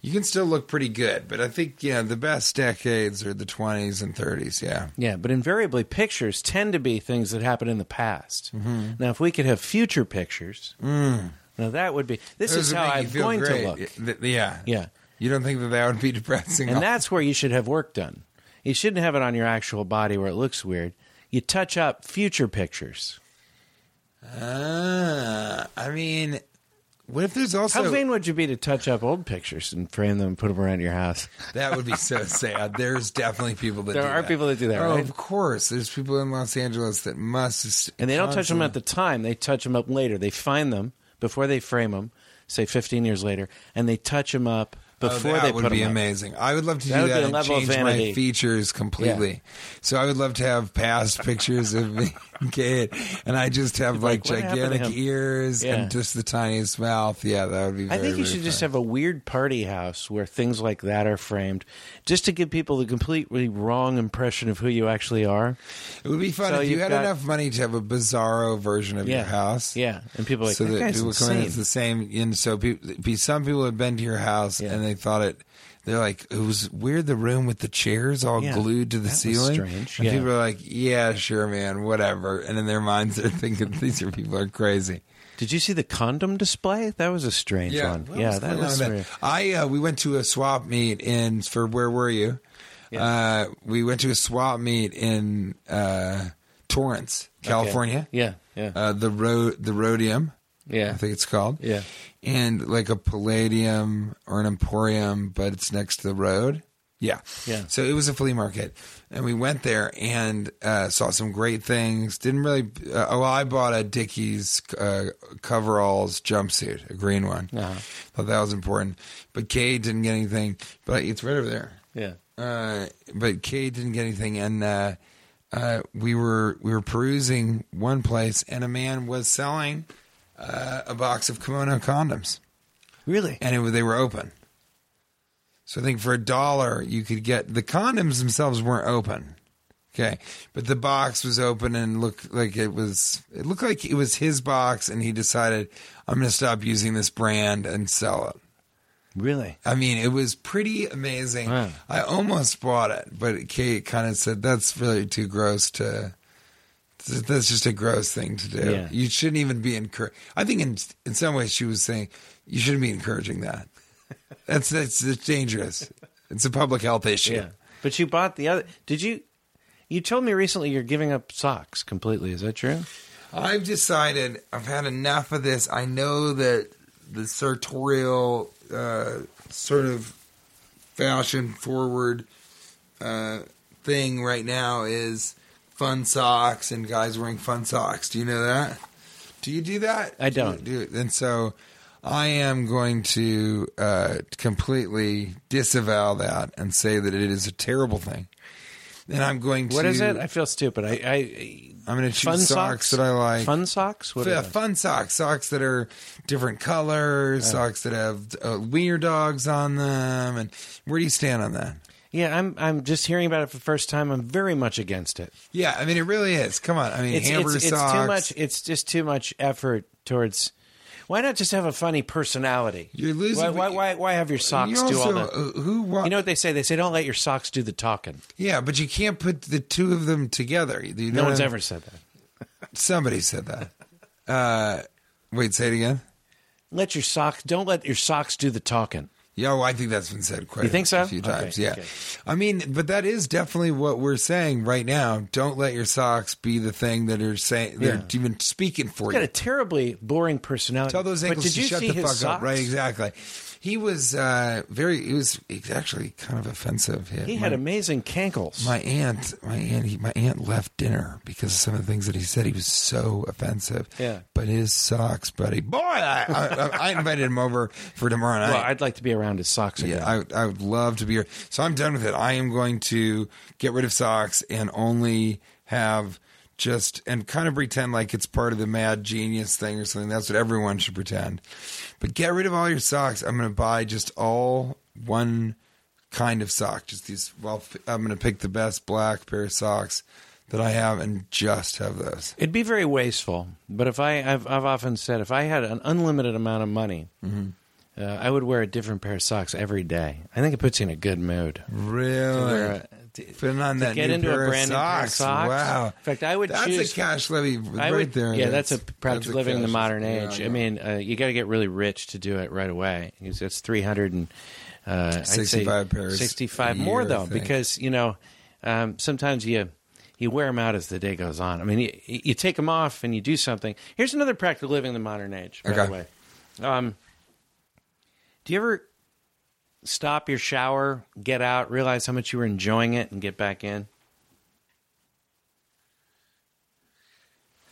[0.00, 1.28] you can still look pretty good.
[1.28, 4.62] But I think yeah, the best decades are the 20s and 30s.
[4.62, 4.88] Yeah.
[4.96, 8.52] Yeah, but invariably pictures tend to be things that happened in the past.
[8.54, 12.20] Now, if we could have future pictures, now that would be.
[12.38, 13.62] This Those is how I'm going great.
[13.62, 14.18] to look.
[14.22, 14.58] Yeah.
[14.66, 14.86] Yeah.
[15.18, 16.68] You don't think that that would be depressing?
[16.68, 18.22] And that's where you should have work done.
[18.62, 20.92] You shouldn't have it on your actual body where it looks weird.
[21.30, 23.18] You touch up future pictures.
[24.38, 26.40] Ah, I mean,
[27.06, 29.90] what if there's also How vain would you be to touch up old pictures and
[29.90, 31.28] frame them and put them around your house?
[31.54, 32.74] that would be so sad.
[32.76, 34.28] There's definitely people that There do are that.
[34.28, 35.00] people that do that, Oh, right?
[35.04, 35.68] of course.
[35.68, 39.22] There's people in Los Angeles that must And they don't touch them at the time.
[39.22, 40.18] They touch them up later.
[40.18, 42.10] They find them before they frame them,
[42.46, 45.72] say 15 years later, and they touch them up Oh, before that they would put
[45.72, 45.94] be them up.
[45.94, 46.34] That would be amazing.
[46.36, 49.42] I would love to That do would be that and change my features completely.
[49.82, 52.14] So I would love to have past pictures of me
[52.52, 52.92] Kate,
[53.24, 55.74] and I just have like, like, what happened to gigantic ears Yeah.
[55.76, 57.24] and just the tiniest mouth.
[57.24, 57.84] Yeah, that would be.
[57.86, 61.06] I think you very should just have a weird party house where things like that
[61.06, 61.64] are framed,
[62.04, 65.56] just to give people the completely wrong impression of who you actually are.
[66.04, 68.58] It would be fun So if you had got- enough money to have a bizarro
[68.58, 69.76] version of Yeah, your house.
[69.76, 72.08] yeah, and people like so that, that people come in, it's the same.
[72.14, 74.72] And so people, be some people have been to your house Yeah.
[74.72, 75.40] and they thought it.
[75.86, 77.06] They're like, it was weird.
[77.06, 79.54] The room with the chairs all Yeah, glued to the ceiling.
[79.54, 80.12] strange, And yeah.
[80.12, 82.40] people are like, yeah, sure, man, whatever.
[82.40, 85.00] And in their minds, they're thinking these are people are crazy.
[85.38, 86.90] Did you see the condom display?
[86.90, 88.06] That was a strange one.
[88.06, 88.80] what yeah, that was.
[88.80, 89.06] weird.
[89.22, 92.40] I uh, we went to a swap meet in for where were you?
[92.96, 96.30] Uh, we went to a swap meet in uh,
[96.68, 97.98] Torrance, California.
[98.08, 98.18] Okay.
[98.18, 100.32] Yeah, yeah, Uh, the road, the Rhodium,
[100.68, 100.90] yeah.
[100.90, 101.58] I think it's called.
[101.60, 101.82] Yeah.
[102.22, 106.62] and like a Palladium or an Emporium, but it's next to the road.
[106.98, 107.64] Yeah, Yeah.
[107.68, 108.74] So it was a flea market,
[109.10, 112.16] and we went there and uh, saw some great things.
[112.16, 112.62] Didn't really.
[112.90, 115.10] Uh, oh, well, I bought a Dickies uh,
[115.42, 117.50] coveralls jumpsuit, a green one.
[117.54, 117.74] Uh-huh.
[118.14, 118.98] Thought that was important.
[119.34, 120.56] But Kay didn't get anything.
[120.86, 121.72] But it's right over there.
[121.94, 122.12] yeah.
[122.38, 124.92] Uh, but Kay didn't get anything, and uh,
[125.52, 129.84] uh, we were we were perusing one place, and a man was selling
[130.38, 132.40] uh, a box of kimono condoms,
[133.06, 133.38] Really?
[133.40, 134.32] and it, they were open.
[135.64, 139.34] So I think for a dollar you could get the condoms themselves weren't open.
[139.94, 140.18] Okay,
[140.52, 143.22] but the box was open and looked like it was.
[143.34, 145.70] It looked like it was his box, and he decided,
[146.06, 148.36] "I'm going to stop using this brand and sell it."
[149.16, 149.56] Really?
[149.64, 151.48] I mean, it was pretty amazing.
[151.48, 151.70] Wow.
[151.88, 156.14] I almost bought it, but Kate kind of said that's really too gross to.
[157.06, 158.70] That's just a gross thing to do.
[158.72, 158.88] Yeah.
[158.90, 160.16] You shouldn't even be encouraged.
[160.36, 162.08] I think in in some ways she was saying
[162.46, 163.68] you shouldn't be encouraging that.
[164.46, 165.92] That's that's it's dangerous.
[166.30, 167.34] It's a public health issue.
[167.34, 167.48] Yeah.
[167.82, 168.64] But you bought the other.
[168.86, 169.20] Did you?
[169.88, 172.32] You told me recently you're giving up socks completely.
[172.32, 172.80] Is that true?
[173.32, 175.68] I've decided I've had enough of this.
[175.70, 176.70] I know that
[177.10, 179.18] the sartorial uh,
[179.50, 180.06] sort of
[180.94, 182.26] fashion forward
[183.00, 183.40] uh,
[183.84, 185.34] thing right now is
[185.76, 188.08] fun socks and guys wearing fun socks.
[188.08, 188.78] Do you know that?
[189.42, 190.14] Do you do that?
[190.18, 190.64] I don't.
[190.64, 190.64] don't.
[190.64, 191.54] do and so
[192.02, 197.98] I am going to uh, completely disavow that and say that it is a terrible
[197.98, 198.28] thing.
[199.08, 200.16] And I'm going to What is it?
[200.16, 200.84] I feel stupid.
[200.84, 203.44] I, I I'm going to choose fun socks, that I like.
[203.44, 204.16] Fun socks.
[204.16, 204.42] What they?
[204.42, 205.88] fun socks, socks that are
[206.26, 210.36] different colors, socks that have uh, wiener dogs on them.
[210.36, 210.50] And
[210.86, 211.76] where do you stand on that?
[212.12, 212.54] Yeah, I'm.
[212.58, 214.10] I'm just hearing about it for the first time.
[214.10, 215.32] I'm very much against it.
[215.52, 216.58] Yeah, I mean it really is.
[216.58, 217.92] Come on, I mean It's hamburger it's, it's socks.
[217.92, 218.32] too much.
[218.36, 220.52] It's just too much effort towards.
[221.08, 222.90] Why not just have a funny personality?
[222.92, 223.50] You're losing- Why?
[223.50, 223.68] Why?
[223.68, 225.58] Why, why have your socks You do all also, the?
[225.58, 225.82] uh, who?
[225.82, 226.52] Wa- You know what they say?
[226.52, 228.22] They say don't let your socks do the talking.
[228.36, 230.82] yeah, but you can't put the two of them together.
[230.84, 232.48] You know No one's what I- ever said that.
[232.72, 233.70] Somebody said that.
[234.26, 234.82] Uh,
[235.32, 236.00] wait, say it again.
[236.72, 237.42] Let your socks.
[237.44, 239.08] Don't let your socks do the talking.
[239.36, 241.02] Yeah, well, I think that's been said quite You think so?
[241.02, 241.58] a few Okay, times.
[241.58, 241.72] yeah.
[241.72, 241.84] okay.
[242.26, 245.28] I mean, but that is definitely what we're saying right now.
[245.30, 248.02] Don't let your socks be the thing that are saying they're Yeah.
[248.18, 249.18] even speaking for you.
[249.18, 250.92] He's got a terribly boring personality.
[250.92, 252.24] Tell those ankles to shut the fuck socks?
[252.24, 252.40] up.
[252.42, 253.12] Right, exactly.
[253.58, 255.02] He was uh, very.
[255.04, 255.40] He was
[255.72, 257.08] actually kind of offensive.
[257.10, 258.64] He my, had amazing cankles.
[258.64, 259.34] my aunt.
[259.42, 259.84] My aunt.
[259.86, 262.46] He, my aunt left dinner because of some of the things that he said.
[262.46, 263.88] He was so offensive.
[263.98, 264.20] Yeah.
[264.34, 265.60] But his socks, buddy.
[265.62, 268.52] Boy, I, I, I invited him over for tomorrow night.
[268.52, 269.98] well, I'd like to be around his socks again.
[269.98, 271.26] Yeah, I, I would love to be here.
[271.50, 272.14] So I'm done with it.
[272.14, 276.20] I am going to get rid of socks and only have
[276.56, 280.08] just and kind of pretend like it's part of the mad genius thing or something.
[280.08, 281.42] That's what everyone should pretend.
[282.00, 283.22] But get rid of all your socks.
[283.22, 285.56] I'm going to buy just all one
[286.10, 286.86] kind of sock.
[286.86, 287.34] Just these.
[287.42, 290.02] Well, I'm going to pick the best black pair of socks
[290.48, 292.34] that I have and just have those.
[292.38, 293.48] It'd be very wasteful.
[293.68, 297.08] But if I, I've, I've often said, if I had an unlimited amount of money,
[297.24, 297.48] Mm-hmm.
[297.98, 300.20] Uh, I would wear a different pair of socks every day.
[300.34, 301.62] I think it puts you in a good mood.
[301.68, 302.60] Really.
[302.62, 305.04] A- to- Putting on to that get new into pair a of brand new pair
[305.04, 305.14] of socks.
[305.14, 305.48] socks.
[305.48, 305.86] Wow.
[305.86, 308.34] In fact, I would That's choose- a cash levy I right would, there.
[308.34, 310.38] Yeah, that's, a That's- practical that's a living in the modern age.
[310.40, 310.46] yeah.
[310.46, 313.12] I mean, uh, you got to get really rich to do it right away.
[313.20, 314.28] It's three hundred and
[314.86, 318.16] uh, 65 pairs Sixty-five a more year, though, because you know
[318.62, 319.70] um, sometimes you
[320.18, 321.60] you wear them out as the day goes on.
[321.60, 323.74] I mean, you, you take them off and you do something.
[323.96, 325.62] Here's another practical living in the modern age.
[325.64, 325.86] By Okay.
[325.86, 326.06] the way,
[326.62, 326.94] um,
[328.46, 328.82] do you ever
[329.84, 333.62] stop your shower, get out, realize how much you were enjoying it, and get back
[333.62, 333.86] in?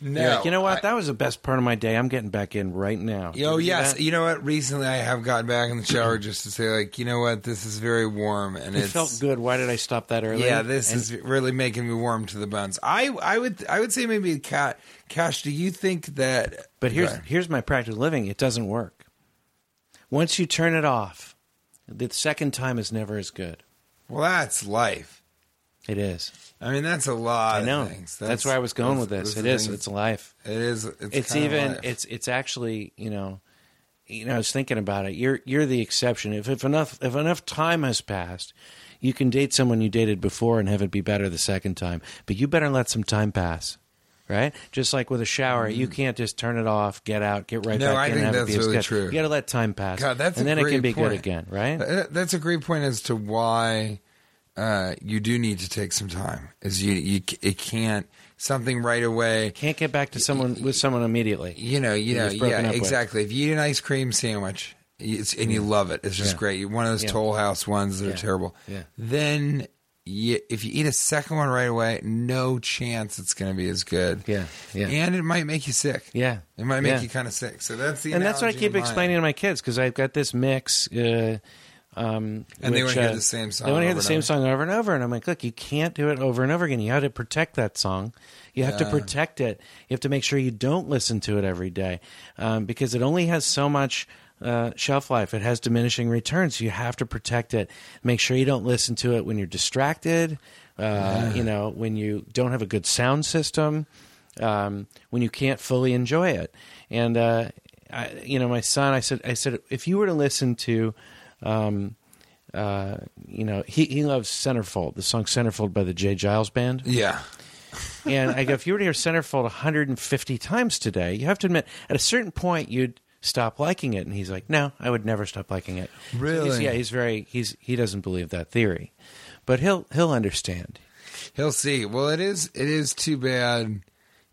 [0.01, 0.79] No, like, you know what?
[0.79, 1.95] I- that was the best part of my day.
[1.95, 3.31] I'm getting back in right now.
[3.41, 4.01] Oh yes, that?
[4.01, 4.43] you know what?
[4.43, 7.43] Recently, I have gotten back in the shower just to say, like, you know what?
[7.43, 9.39] This is very warm, and It it's felt good.
[9.39, 10.43] Why did I stop that early?
[10.43, 12.77] Yeah, this And- is really making me warm to the bones.
[12.83, 14.79] I, I would, I would say maybe cat.
[15.07, 16.67] Cash, do you think that?
[16.81, 18.27] But here's here's my practical living.
[18.27, 18.94] It doesn't work.
[20.09, 21.35] Once you turn it off,
[21.87, 23.63] the second time is never as good.
[24.09, 25.23] well, that's life.
[25.87, 26.31] It is.
[26.59, 27.61] I mean, that's a lot.
[27.61, 27.83] I know.
[27.83, 28.17] Of things.
[28.17, 29.37] That's, where I was going with this.
[29.37, 29.65] It is.
[29.65, 29.75] Thing.
[29.75, 30.33] It's life.
[30.43, 30.85] It is.
[30.85, 31.73] It's, It's, even.
[31.73, 31.79] life.
[31.83, 33.39] It's it's actually you know,
[34.07, 34.33] you know.
[34.33, 35.13] I was thinking about it.
[35.13, 36.33] You're you're the exception.
[36.33, 38.51] If if enough if enough time has passed,
[38.99, 42.01] you can date someone you dated before and have it be better the second time.
[42.25, 43.77] But you better let some time pass.
[44.27, 47.63] Right, just like with a shower, you can't just turn it off, get out, get
[47.65, 47.79] right Mm.
[47.81, 49.05] No, back I in, think and have that's really true.
[49.05, 51.09] You got to let time pass, God, that's and a then it can be point.
[51.09, 52.07] good again, right?
[52.09, 53.99] That's a great point as to why
[54.57, 56.49] uh, you do need to take some time.
[56.63, 58.07] Is you you it can't
[58.37, 59.51] something right away.
[59.51, 61.53] Can't get back to someone with someone immediately.
[61.57, 62.75] You know, you know, yeah, up with.
[62.75, 63.23] exactly.
[63.23, 66.39] If you eat an ice cream sandwich it's, and you love it, it's just Yeah.
[66.39, 66.59] great.
[66.59, 67.11] You're one of those Yeah.
[67.11, 68.13] Toll House ones that Yeah.
[68.13, 68.55] are terrible.
[68.67, 68.83] Yeah.
[68.97, 69.67] Then
[70.05, 73.67] you, if you eat a second one right away, no chance it's going to be
[73.69, 74.23] as good.
[74.27, 74.87] Yeah, yeah.
[74.87, 76.03] and it might make you sick.
[76.13, 77.01] Yeah, It might make Yeah.
[77.01, 77.61] you kind of sick.
[77.61, 80.13] So that's the and that's what I keep explaining to my kids because I've got
[80.13, 80.91] this mix.
[80.91, 81.39] Uh,
[81.97, 84.17] um, And they wanna hear uh, the same song They want to hear the same
[84.17, 84.21] over.
[84.23, 86.65] song over and over, and I'm like, look, you can't do it over and over
[86.65, 86.81] again.
[86.81, 88.13] You have to protect that song.
[88.53, 89.59] You have to protect it.
[89.89, 91.99] You have to make sure you don't listen to it every day
[92.37, 94.07] um, because it only has so much.
[94.41, 95.33] Uh, shelf life.
[95.33, 96.59] It has diminishing returns.
[96.59, 97.69] You have to protect it.
[98.03, 100.37] Make sure you don't listen to it when you're distracted.
[100.77, 103.85] Uh, You know, when you don't have a good sound system.
[104.41, 106.53] Um, when you can't fully enjoy it.
[106.89, 107.49] And uh,
[107.89, 110.93] I, you know, my son, I said, I said, if you were to listen to,
[111.41, 111.95] um,
[112.53, 116.15] uh, you know, he he loves Centerfold, the song Centerfold by the J.
[116.15, 116.81] Geils Band.
[116.85, 117.19] Yeah.
[118.05, 121.47] And I go, if you were to hear Centerfold 150 times today, you have to
[121.47, 124.05] admit, at a certain point, you'd stop liking it.
[124.05, 125.89] And he's like, no, I would never stop liking it.
[126.11, 126.63] So he's- Really?
[126.65, 128.91] yeah, he's very, he's he doesn't believe that theory,
[129.45, 130.79] but he'll he'll understand.
[131.33, 131.85] He'll see.
[131.85, 132.49] Well, it is.
[132.53, 133.81] It is too bad.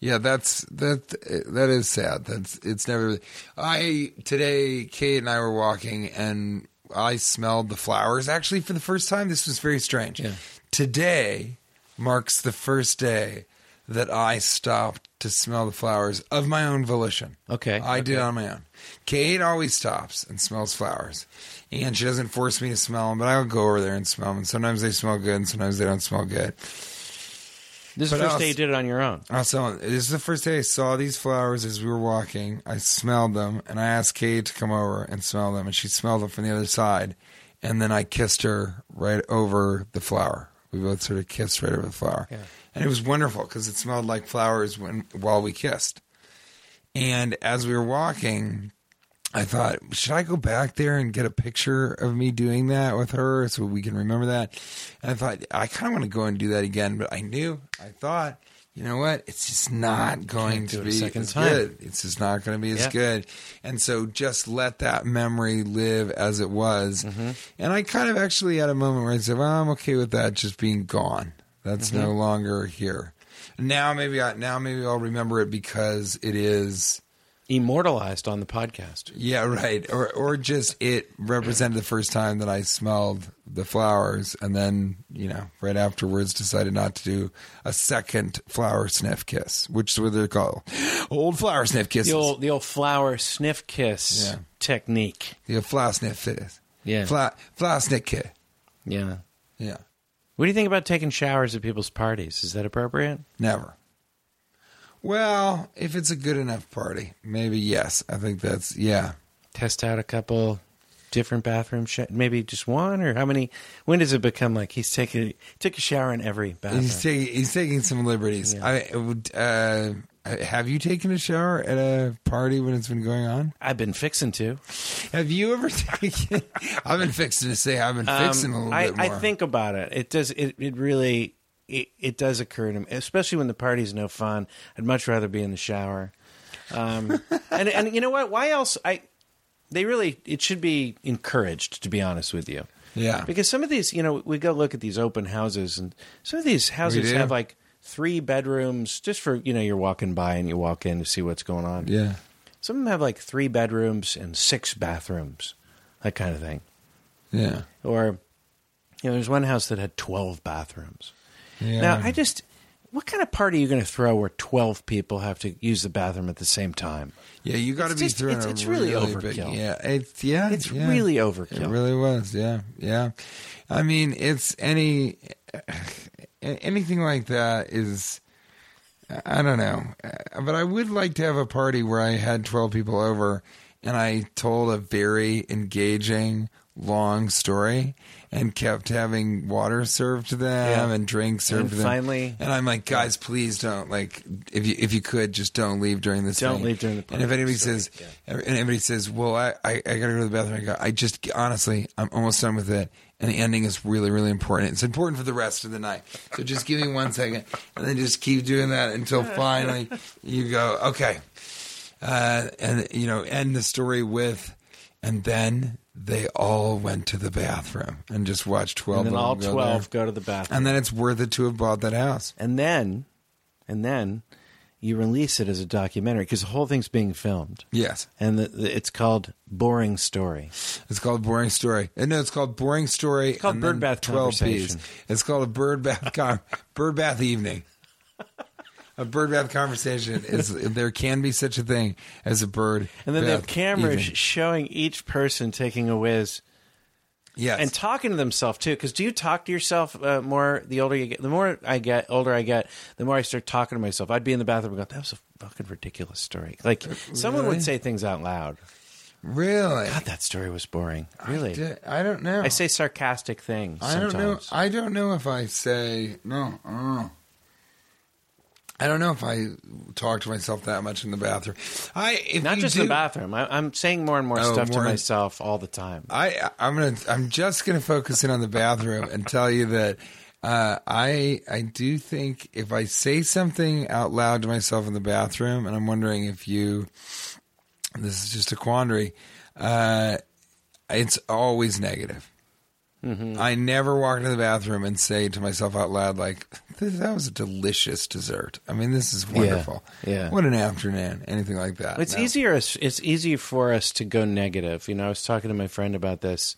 [0.00, 1.08] Yeah, that's that.
[1.48, 2.24] That is sad.
[2.24, 3.18] That's it's never.
[3.56, 8.28] I today, Kate and I were walking, and I smelled the flowers.
[8.28, 10.18] Actually, for the first time, this was very strange.
[10.20, 10.32] Yeah.
[10.72, 11.58] Today
[11.96, 13.44] marks the first day
[13.88, 17.36] that I stopped to smell the flowers of my own volition.
[17.50, 18.22] Okay, I did okay.
[18.22, 18.62] on my own.
[19.06, 21.26] Kate always stops and smells flowers,
[21.72, 24.28] and she doesn't force me to smell them, but I'll go over there and smell
[24.28, 24.38] them.
[24.38, 26.54] And sometimes they smell good, and sometimes they don't smell good.
[27.94, 29.20] This is But the first I'll- day you did it on your own.
[29.30, 32.62] Also, this is the first day I saw these flowers as we were walking.
[32.64, 35.88] I smelled them, and I asked Kate to come over and smell them, and she
[35.88, 37.16] smelled them from the other side.
[37.62, 40.48] And then I kissed her right over the flower.
[40.72, 42.38] We both sort of kissed right over the flower, Yeah.
[42.74, 46.00] and it was wonderful because it smelled like flowers when while we kissed.
[46.94, 48.72] And as we were walking,
[49.34, 52.96] I thought, should I go back there and get a picture of me doing that
[52.96, 54.58] with her so we can remember that?
[55.02, 57.20] And I thought, I kind of want to go and do that again, but I
[57.22, 58.38] knew, I thought,
[58.74, 59.24] you know what?
[59.26, 61.48] It's just not going to be as time.
[61.52, 61.76] good.
[61.80, 62.90] It's just not going to be as Yeah.
[62.90, 63.26] good.
[63.62, 67.04] And so just let that memory live as it was.
[67.04, 67.30] Mm-hmm.
[67.58, 70.10] And I kind of actually had a moment where I said, well, I'm okay with
[70.12, 71.32] that just being gone.
[71.64, 72.00] That's Mm-hmm.
[72.00, 73.12] no longer here.
[73.58, 77.00] Now maybe I now maybe I'll remember it because it is
[77.56, 79.12] Immortalized on the podcast.
[79.14, 79.84] yeah, right.
[79.92, 84.96] Or or just it represented the first time that I smelled the flowers and then,
[85.12, 87.30] you know, right afterwards decided not to do
[87.64, 90.62] a second flower sniff kiss, which is what they're called.
[91.10, 92.12] Old flower sniff kisses.
[92.12, 94.36] The old the old flower sniff kiss Yeah.
[94.58, 95.34] technique.
[95.46, 96.60] The flower sniff kiss.
[96.84, 97.04] Yeah.
[97.04, 98.26] Flower, flower sniff kiss.
[98.86, 99.18] Yeah.
[99.58, 99.76] Yeah.
[100.36, 102.42] What do you think about taking showers at people's parties?
[102.42, 103.20] Is that appropriate?
[103.38, 103.74] Never.
[105.02, 108.04] Well, if it's a good enough party, maybe yes.
[108.08, 109.12] I think that's yeah.
[109.54, 110.60] Test out a couple
[111.10, 113.50] different bathroom sh- maybe just one or how many
[113.84, 116.82] when does it become like he's taking took a shower in every bathroom?
[116.82, 118.54] He's taking he's taking some liberties.
[118.54, 118.64] Yeah.
[118.92, 119.30] I would.
[119.34, 123.52] Uh, have you taken a shower at a party when it's been going on?
[123.60, 124.56] I've been fixing to.
[125.12, 126.42] Have you ever taken?
[126.86, 129.06] I've been fixing to say I've been Um, fixing a little I, bit more.
[129.06, 129.88] I think about it.
[129.92, 130.30] It does.
[130.30, 131.34] It, it really.
[131.72, 134.46] It, it does occur to me, especially when the party's no fun.
[134.76, 136.12] I'd much rather be in the shower.
[136.70, 138.30] Um, and and you know what?
[138.30, 138.76] Why else?
[138.84, 139.02] I
[139.70, 141.82] they really it should be encouraged.
[141.82, 143.24] To be honest with you, Yeah.
[143.24, 146.38] because some of these, you know, we go look at these open houses, and some
[146.38, 150.48] of these houses have like three bedrooms, just for you know, you're walking by and
[150.48, 151.88] you walk in to see what's going on.
[151.88, 152.14] Yeah.
[152.60, 155.54] Some of them have like three bedrooms and six bathrooms,
[156.02, 156.60] that kind of thing.
[157.32, 157.62] Yeah.
[157.82, 158.18] Or,
[159.02, 161.12] you know, there's one house that had 12 bathrooms.
[161.64, 161.80] Yeah.
[161.80, 162.42] Now, I just,
[162.90, 165.82] what kind of party are you going to throw where 12 people have to use
[165.82, 167.12] the bathroom at the same time?
[167.44, 169.54] yeah, you got to be just- throwing it's- it's really big- overkill.
[169.56, 170.88] yeah, it's yeah, It's yeah.
[170.88, 171.62] really overkill.
[171.62, 172.34] It really was.
[172.34, 173.10] Yeah, yeah.
[173.70, 175.16] I mean, it's any
[176.42, 178.20] anything like that is.
[179.26, 182.46] I don't know, Uh, but I would like to have a party where I had
[182.46, 183.42] twelve people over,
[183.82, 187.94] and I told a very engaging, long story,
[188.30, 190.94] and kept having water served to them Yeah.
[190.94, 191.84] and drinks served And to them.
[191.84, 195.80] finally- and I'm like, guys, please don't like if you if you could just don't
[195.80, 196.38] leave during this.
[196.40, 197.80] Don't thing." leave during the And if anybody Sorry.
[197.80, 197.90] says,
[198.26, 200.60] and anybody says, well, I, I, I got to go to the bathroom.
[200.60, 202.90] I go, I just honestly, I'm almost done with it.
[203.20, 204.72] And the ending is really, really important.
[204.72, 206.02] It's important for the rest of the night.
[206.34, 207.44] So just give me one second,
[207.76, 209.88] and then just keep doing that until finally
[210.24, 211.18] you go, okay,
[212.00, 214.52] uh, and you know, end the story with,
[215.02, 219.06] and then they all went to the bathroom and just watched twelve.
[219.06, 220.00] And then all go 12 there.
[220.02, 220.56] go to the bathroom.
[220.56, 222.34] and then it's worth it to have bought that house.
[222.38, 223.04] and then,
[223.68, 224.22] and then
[224.80, 227.64] you release it as a documentary because the whole thing's being filmed.
[227.70, 228.08] Yes.
[228.18, 230.46] And the, the, it's called Boring Story.
[230.90, 231.90] It's called Boring Story.
[231.96, 233.30] Uh, No, it's called Boring Story.
[233.30, 234.80] It's called Bird Bath Twelve Conversation.
[235.08, 236.40] It's called a bird bath con-
[236.74, 237.62] bird bath evening.
[239.02, 242.88] A bird bath conversation is there can be such a thing as a bird.
[243.04, 244.14] And then they have cameras evening.
[244.14, 246.40] showing each person taking a whiz.
[247.34, 247.60] Yes.
[247.60, 248.70] and talking to themselves too.
[248.70, 251.20] Because do you talk to yourself uh, more the older you get?
[251.22, 254.10] The more I get, older I get, the more I start talking to myself.
[254.10, 256.84] I'd be in the bathroom and go, "That was a fucking ridiculous story." Like
[257.14, 258.58] someone would say things out loud.
[259.22, 259.86] really?
[259.86, 261.06] God, that story was boring.
[261.26, 262.42] Really, I don't know.
[262.42, 263.82] I say sarcastic things.
[263.82, 264.38] I don't know.
[264.52, 266.58] I don't know if I say no.
[266.64, 267.10] I don't know.
[268.82, 269.46] I don't know if I
[269.94, 271.56] talk to myself that much in the bathroom.
[271.94, 273.32] I if Not just in the do- bathroom.
[273.34, 276.04] I, I'm saying more and more Oh, stuff more to myself all the time.
[276.10, 279.98] I I'm gonna I'm just gonna focus in on the bathroom and tell you that
[280.42, 285.00] uh, I I do think if I say something out loud to myself in the
[285.00, 286.88] bathroom, and I'm wondering if you
[287.98, 289.12] this is just a quandary.
[289.56, 290.16] Uh,
[290.90, 292.31] it's always negative.
[293.04, 293.40] Mm-hmm.
[293.40, 296.46] I never walk into the bathroom and say to myself out loud, like,
[296.78, 298.60] that was a delicious dessert.
[298.68, 299.82] I mean, this is wonderful.
[300.06, 300.30] yeah.
[300.30, 301.24] What an afternoon.
[301.26, 301.98] Anything like that.
[301.98, 302.22] It's No.
[302.22, 302.54] easier.
[302.54, 304.86] It's easy for us to go negative.
[304.88, 306.54] You know, I was talking to my friend about this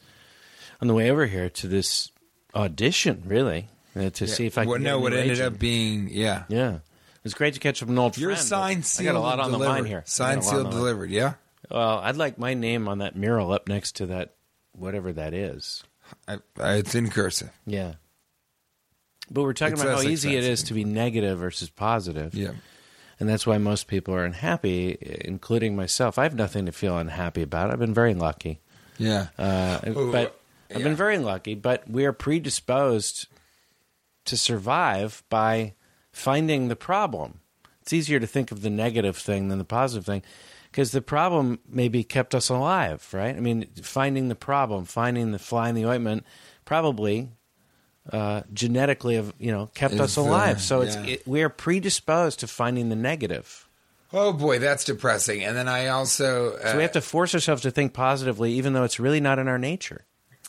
[0.82, 2.10] on the way over here to this
[2.54, 3.22] audition.
[3.26, 4.64] Really, uh, to see if I.
[4.66, 6.44] Well, could no, what ended up being, yeah.
[6.48, 6.80] Yeah, it
[7.24, 8.40] was great to catch up an old Your friend.
[8.50, 10.02] but sign I got a lot on the line here.
[10.06, 11.34] Sign got a lot on sealed delivered, yeah?
[11.70, 14.34] Well, I'd like my name on that mural up next to that,
[14.72, 15.82] whatever that is.
[16.28, 17.50] I, I, it's in cursive.
[17.66, 17.94] Yeah.
[19.30, 20.68] But we're talking It's about how less easy it is expensive.
[20.68, 22.34] to be negative versus positive.
[22.34, 22.52] Yeah.
[23.20, 26.18] And that's why most people are unhappy, including myself.
[26.18, 27.70] I have nothing to feel unhappy about.
[27.70, 28.60] I've been very lucky.
[28.98, 29.28] Yeah.
[29.38, 30.38] Uh, Ooh, but
[30.70, 30.84] I've yeah.
[30.84, 33.28] been very lucky, but we are predisposed
[34.24, 35.74] to survive by
[36.12, 37.40] finding the problem.
[37.82, 40.22] It's easier to think of the negative thing than the positive thing
[40.74, 43.36] because the problem maybe kept us alive, right?
[43.36, 46.24] I mean, finding the problem, finding the fly in the ointment,
[46.64, 47.28] probably
[48.12, 50.60] uh, genetically have you know kept Is, us uh, alive.
[50.60, 51.06] So it's yeah.
[51.06, 53.68] it, we are predisposed to finding the negative.
[54.12, 55.44] Oh, boy, that's depressing.
[55.44, 56.54] And then I also.
[56.54, 59.38] Uh, So we have to force ourselves to think positively, even though it's really not
[59.38, 60.04] in our nature.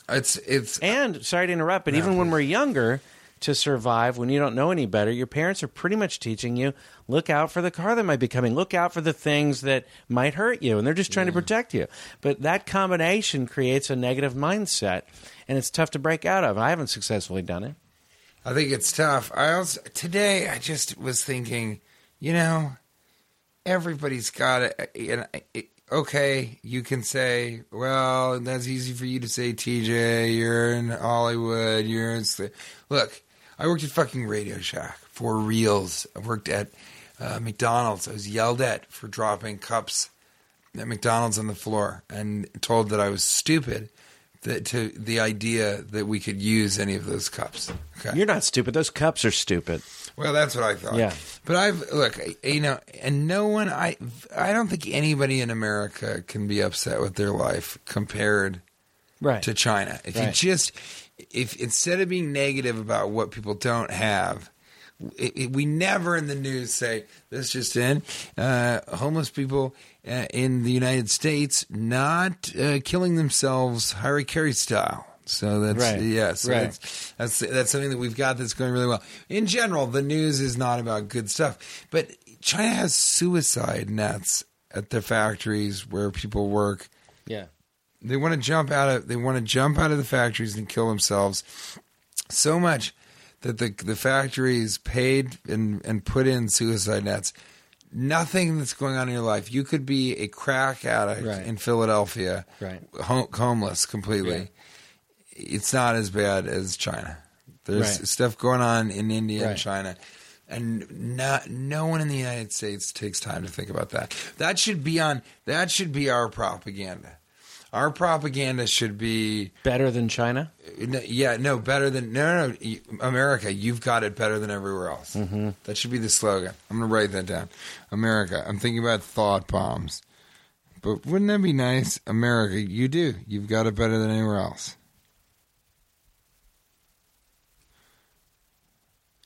[0.08, 3.00] It's, it's, And sorry to interrupt, but No, even when we're younger,
[3.40, 6.72] to survive, when you don't know any better, your parents are pretty much teaching you
[7.06, 9.86] look out for the car that might be coming, look out for the things that
[10.08, 11.86] might hurt you, and they're just trying to protect you.
[12.20, 15.02] But that combination creates a negative mindset,
[15.46, 16.56] and it's tough to break out of.
[16.56, 17.74] I haven't successfully done it.
[18.44, 19.30] I think it's tough.
[19.34, 21.80] I also today I just was thinking,
[22.20, 22.72] you know,
[23.64, 24.74] everybody's got it.
[24.78, 30.36] Uh, and it okay, you can say, well, that's easy for you to say, TJ.
[30.36, 31.86] You're in Hollywood.
[31.86, 32.24] You're in.
[32.24, 32.46] Sl-"
[32.88, 33.22] Look,
[33.58, 36.06] I worked at fucking Radio Shack for reals.
[36.14, 36.68] I worked at
[37.20, 38.06] uh, McDonald's.
[38.08, 40.10] I was yelled at for dropping cups
[40.78, 43.88] at McDonald's on the floor and told that I was stupid.
[44.42, 47.72] That to the idea that we could use any of those cups.
[47.98, 48.16] Okay.
[48.16, 48.74] You're not stupid.
[48.74, 49.82] Those cups are stupid.
[50.16, 50.94] Well, that's what I thought.
[50.94, 51.12] Yeah.
[51.44, 53.96] But I've look, you know, and no one I
[54.36, 58.60] I don't think anybody in America can be upset with their life compared
[59.20, 59.42] Right.
[59.42, 59.98] to China.
[60.04, 60.70] If you just
[61.30, 64.50] if instead of being negative about what people don't have,
[65.18, 68.02] it, it- we never in the news say this just in
[68.38, 69.74] uh, homeless people
[70.08, 75.06] uh, in the United States not uh, killing themselves Harry Carey style.
[75.28, 76.00] So that's Right.
[76.00, 76.34] yeah.
[76.34, 76.60] So Right.
[76.70, 79.02] that's, that's that's something that we've got that's going really well.
[79.28, 82.08] In general, the news is not about good stuff, but
[82.40, 86.88] China has suicide nets at their factories where people work
[87.26, 87.46] yeah.
[88.08, 90.68] They want to jump out of they want to jump out of the factories and
[90.68, 91.42] kill themselves
[92.28, 92.94] so much
[93.42, 97.32] that the the factories paid and and put in suicide nets.
[97.92, 99.50] Nothing that's going on in your life.
[99.52, 101.46] You could be a crack addict Right.
[101.46, 102.82] in Philadelphia, Right.
[103.02, 104.50] ho- homeless completely.
[105.36, 105.54] Yeah.
[105.54, 107.18] It's not as bad as China.
[107.64, 108.08] There's Right.
[108.08, 109.50] stuff going on in India Right.
[109.50, 109.96] and China.
[110.48, 114.14] And not, no one in the United States takes time to think about that.
[114.38, 115.22] That should be on.
[115.44, 117.18] That should be our propaganda.
[117.76, 120.50] Our propaganda should be, Better than China?
[120.78, 123.52] yeah, no, better than no, no, no, America.
[123.52, 125.14] You've got it better than everywhere else.
[125.14, 125.50] Mm-hmm.
[125.64, 126.54] That should be the slogan.
[126.70, 127.50] I'm going to write that down.
[127.92, 128.42] America.
[128.48, 130.00] I'm thinking about thought bombs.
[130.80, 132.58] But wouldn't that be nice, America?
[132.58, 133.12] You do.
[133.26, 134.74] You've got it better than anywhere else.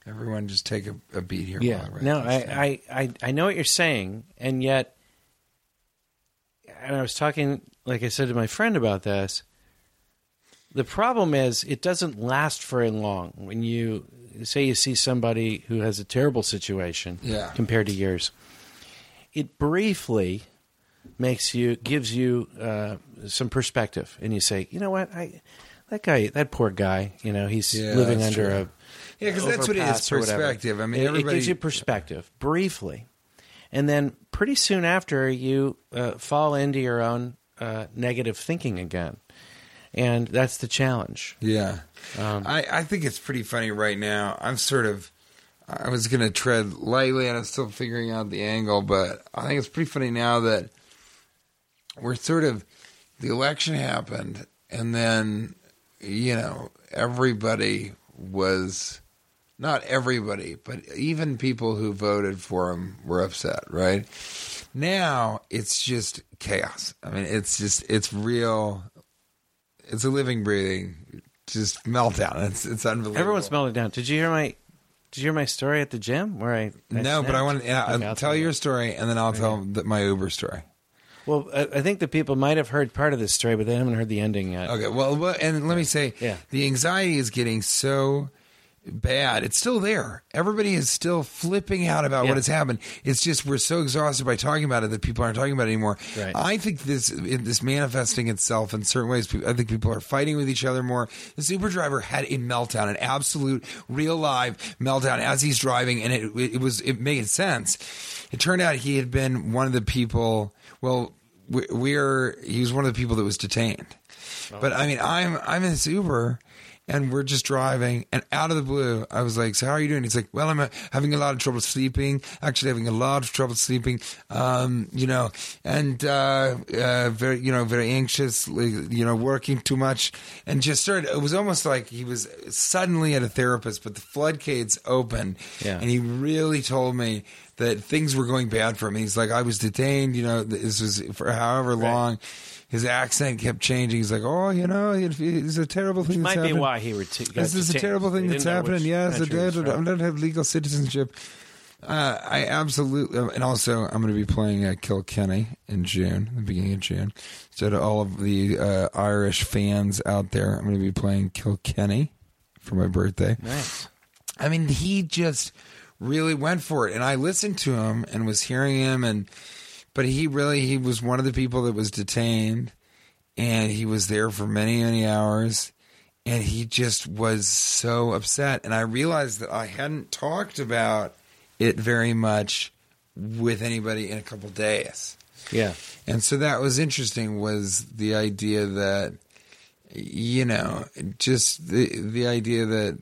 [0.09, 1.61] Everyone, just take a, a beat here.
[1.63, 1.89] Yeah.
[1.89, 2.19] while I No.
[2.19, 4.97] I, I, I, I know what you're saying, and yet,
[6.83, 7.61] and I was talking,
[7.91, 9.43] like I said to my friend about this.
[10.73, 13.33] The problem is, it doesn't last very long.
[13.35, 14.07] When you
[14.45, 17.51] say you see somebody who has a terrible situation, Yeah.
[17.57, 18.31] compared to yours,
[19.33, 20.45] it briefly
[21.19, 25.43] makes you gives you uh, some perspective, and you say, you know what, I
[25.89, 28.55] that guy, that poor guy, you know, he's Yeah, living under true.
[28.55, 28.69] a
[29.19, 29.83] Yeah, because that's what it is.
[29.83, 30.43] overpass or whatever.
[30.45, 30.81] Perspective.
[30.81, 33.09] I mean, it, it gives you perspective briefly,
[33.73, 39.19] and then pretty soon after you uh, fall into your own uh, negative thinking again,
[39.95, 41.37] and that's the challenge.
[41.41, 41.81] Yeah.
[42.19, 44.39] Um, I, I think it's pretty funny right now.
[44.41, 45.11] I'm sort of,
[45.69, 49.47] I was going to tread lightly and I'm still figuring out the angle, but I
[49.47, 50.71] think it's pretty funny now that
[52.01, 52.65] we're sort of,
[53.21, 55.55] the election happened and then,
[56.01, 59.01] you know, everybody was,
[59.59, 64.07] not everybody, but even people who voted for him were upset, right?
[64.75, 66.95] Now it's just chaos.
[67.03, 68.83] I mean, it's just, it's real,
[69.89, 72.49] it's a living, breathing, just meltdown.
[72.49, 73.19] It's it's unbelievable.
[73.21, 73.91] Everyone's melting down.
[73.91, 74.55] Did you hear my?
[75.11, 76.73] Did you hear my story at the gym where I?
[76.95, 78.43] I no, but I want to yeah, Okay, tell you.
[78.45, 80.63] your story, and then I'll tell the, my Uber story.
[81.27, 83.75] Well, I, I think the people might have heard part of this story, but they
[83.75, 84.71] haven't heard the ending yet.
[84.71, 86.37] Okay, well, well, and let me say, Yeah.
[86.51, 88.31] the anxiety is getting so
[88.91, 89.45] bad.
[89.45, 90.23] It's still there.
[90.35, 92.31] Everybody is still flipping out about Yeah.
[92.31, 92.79] what has happened.
[93.05, 95.73] It's just we're so exhausted by talking about it that people aren't talking about it
[95.73, 95.99] anymore.
[96.19, 96.33] Right.
[96.35, 99.29] I think this this manifesting itself in certain ways.
[99.47, 101.09] I think people are fighting with each other more.
[101.37, 106.13] This Uber driver had a meltdown, an absolute real live meltdown as he's driving, and
[106.13, 107.79] it it was it made sense.
[108.33, 110.55] It turned out he had been one of the people.
[110.81, 111.15] Well,
[111.49, 113.87] we- we're he was one of the people that was detained.
[114.53, 114.59] Oh.
[114.61, 116.39] But I mean, I'm I'm in this Uber,
[116.91, 119.81] and we're just driving, and out of the blue, I was like, "So how are
[119.81, 122.21] you doing?" He's like, "Well, I'm uh, having a lot of trouble sleeping.
[122.43, 124.01] Actually, having a lot of trouble sleeping.
[124.29, 125.31] Um, you know,
[125.65, 128.49] and uh, uh, very, you know, very anxious.
[128.49, 130.13] like, You know, working too much,
[130.47, 131.09] and just started.
[131.11, 135.79] It was almost like he was suddenly at a therapist, but the floodgates opened, Yeah.
[135.81, 137.23] and he really told me
[137.61, 138.97] that things were going bad for him.
[138.97, 140.17] He's like, I was detained.
[140.17, 142.19] You know, this was for however long.
[142.69, 143.97] His accent kept changing.
[143.99, 146.61] He's like, "Oh, you know, it- it's a terrible thing." Might that's be happened.
[146.61, 148.75] why he reti- got This is a terrible thing that's happening.
[148.75, 151.17] which Yes, I don't, I don't have legal citizenship.
[151.83, 156.43] Uh, I absolutely, and also I'm going to be playing uh, Kilkenny in June, the
[156.43, 157.13] beginning of June.
[157.51, 161.31] So to all of the uh, Irish fans out there, I'm going to be playing
[161.31, 162.13] Kilkenny
[162.61, 163.37] for my birthday.
[163.43, 163.89] Nice.
[164.39, 165.51] I mean, he just
[166.01, 169.29] really went for it, and I listened to him and was hearing him, and
[169.95, 172.73] but he really he was one of the people that was detained,
[173.37, 175.73] and he was there for many many hours,
[176.27, 181.15] and he just was so upset, and I realized that I hadn't talked about
[181.59, 182.73] it very much
[183.15, 185.17] with anybody in a couple days.
[185.53, 185.75] Yeah.
[186.07, 189.15] And so that was interesting was the idea that
[189.93, 190.85] you know
[191.19, 192.99] just the the idea that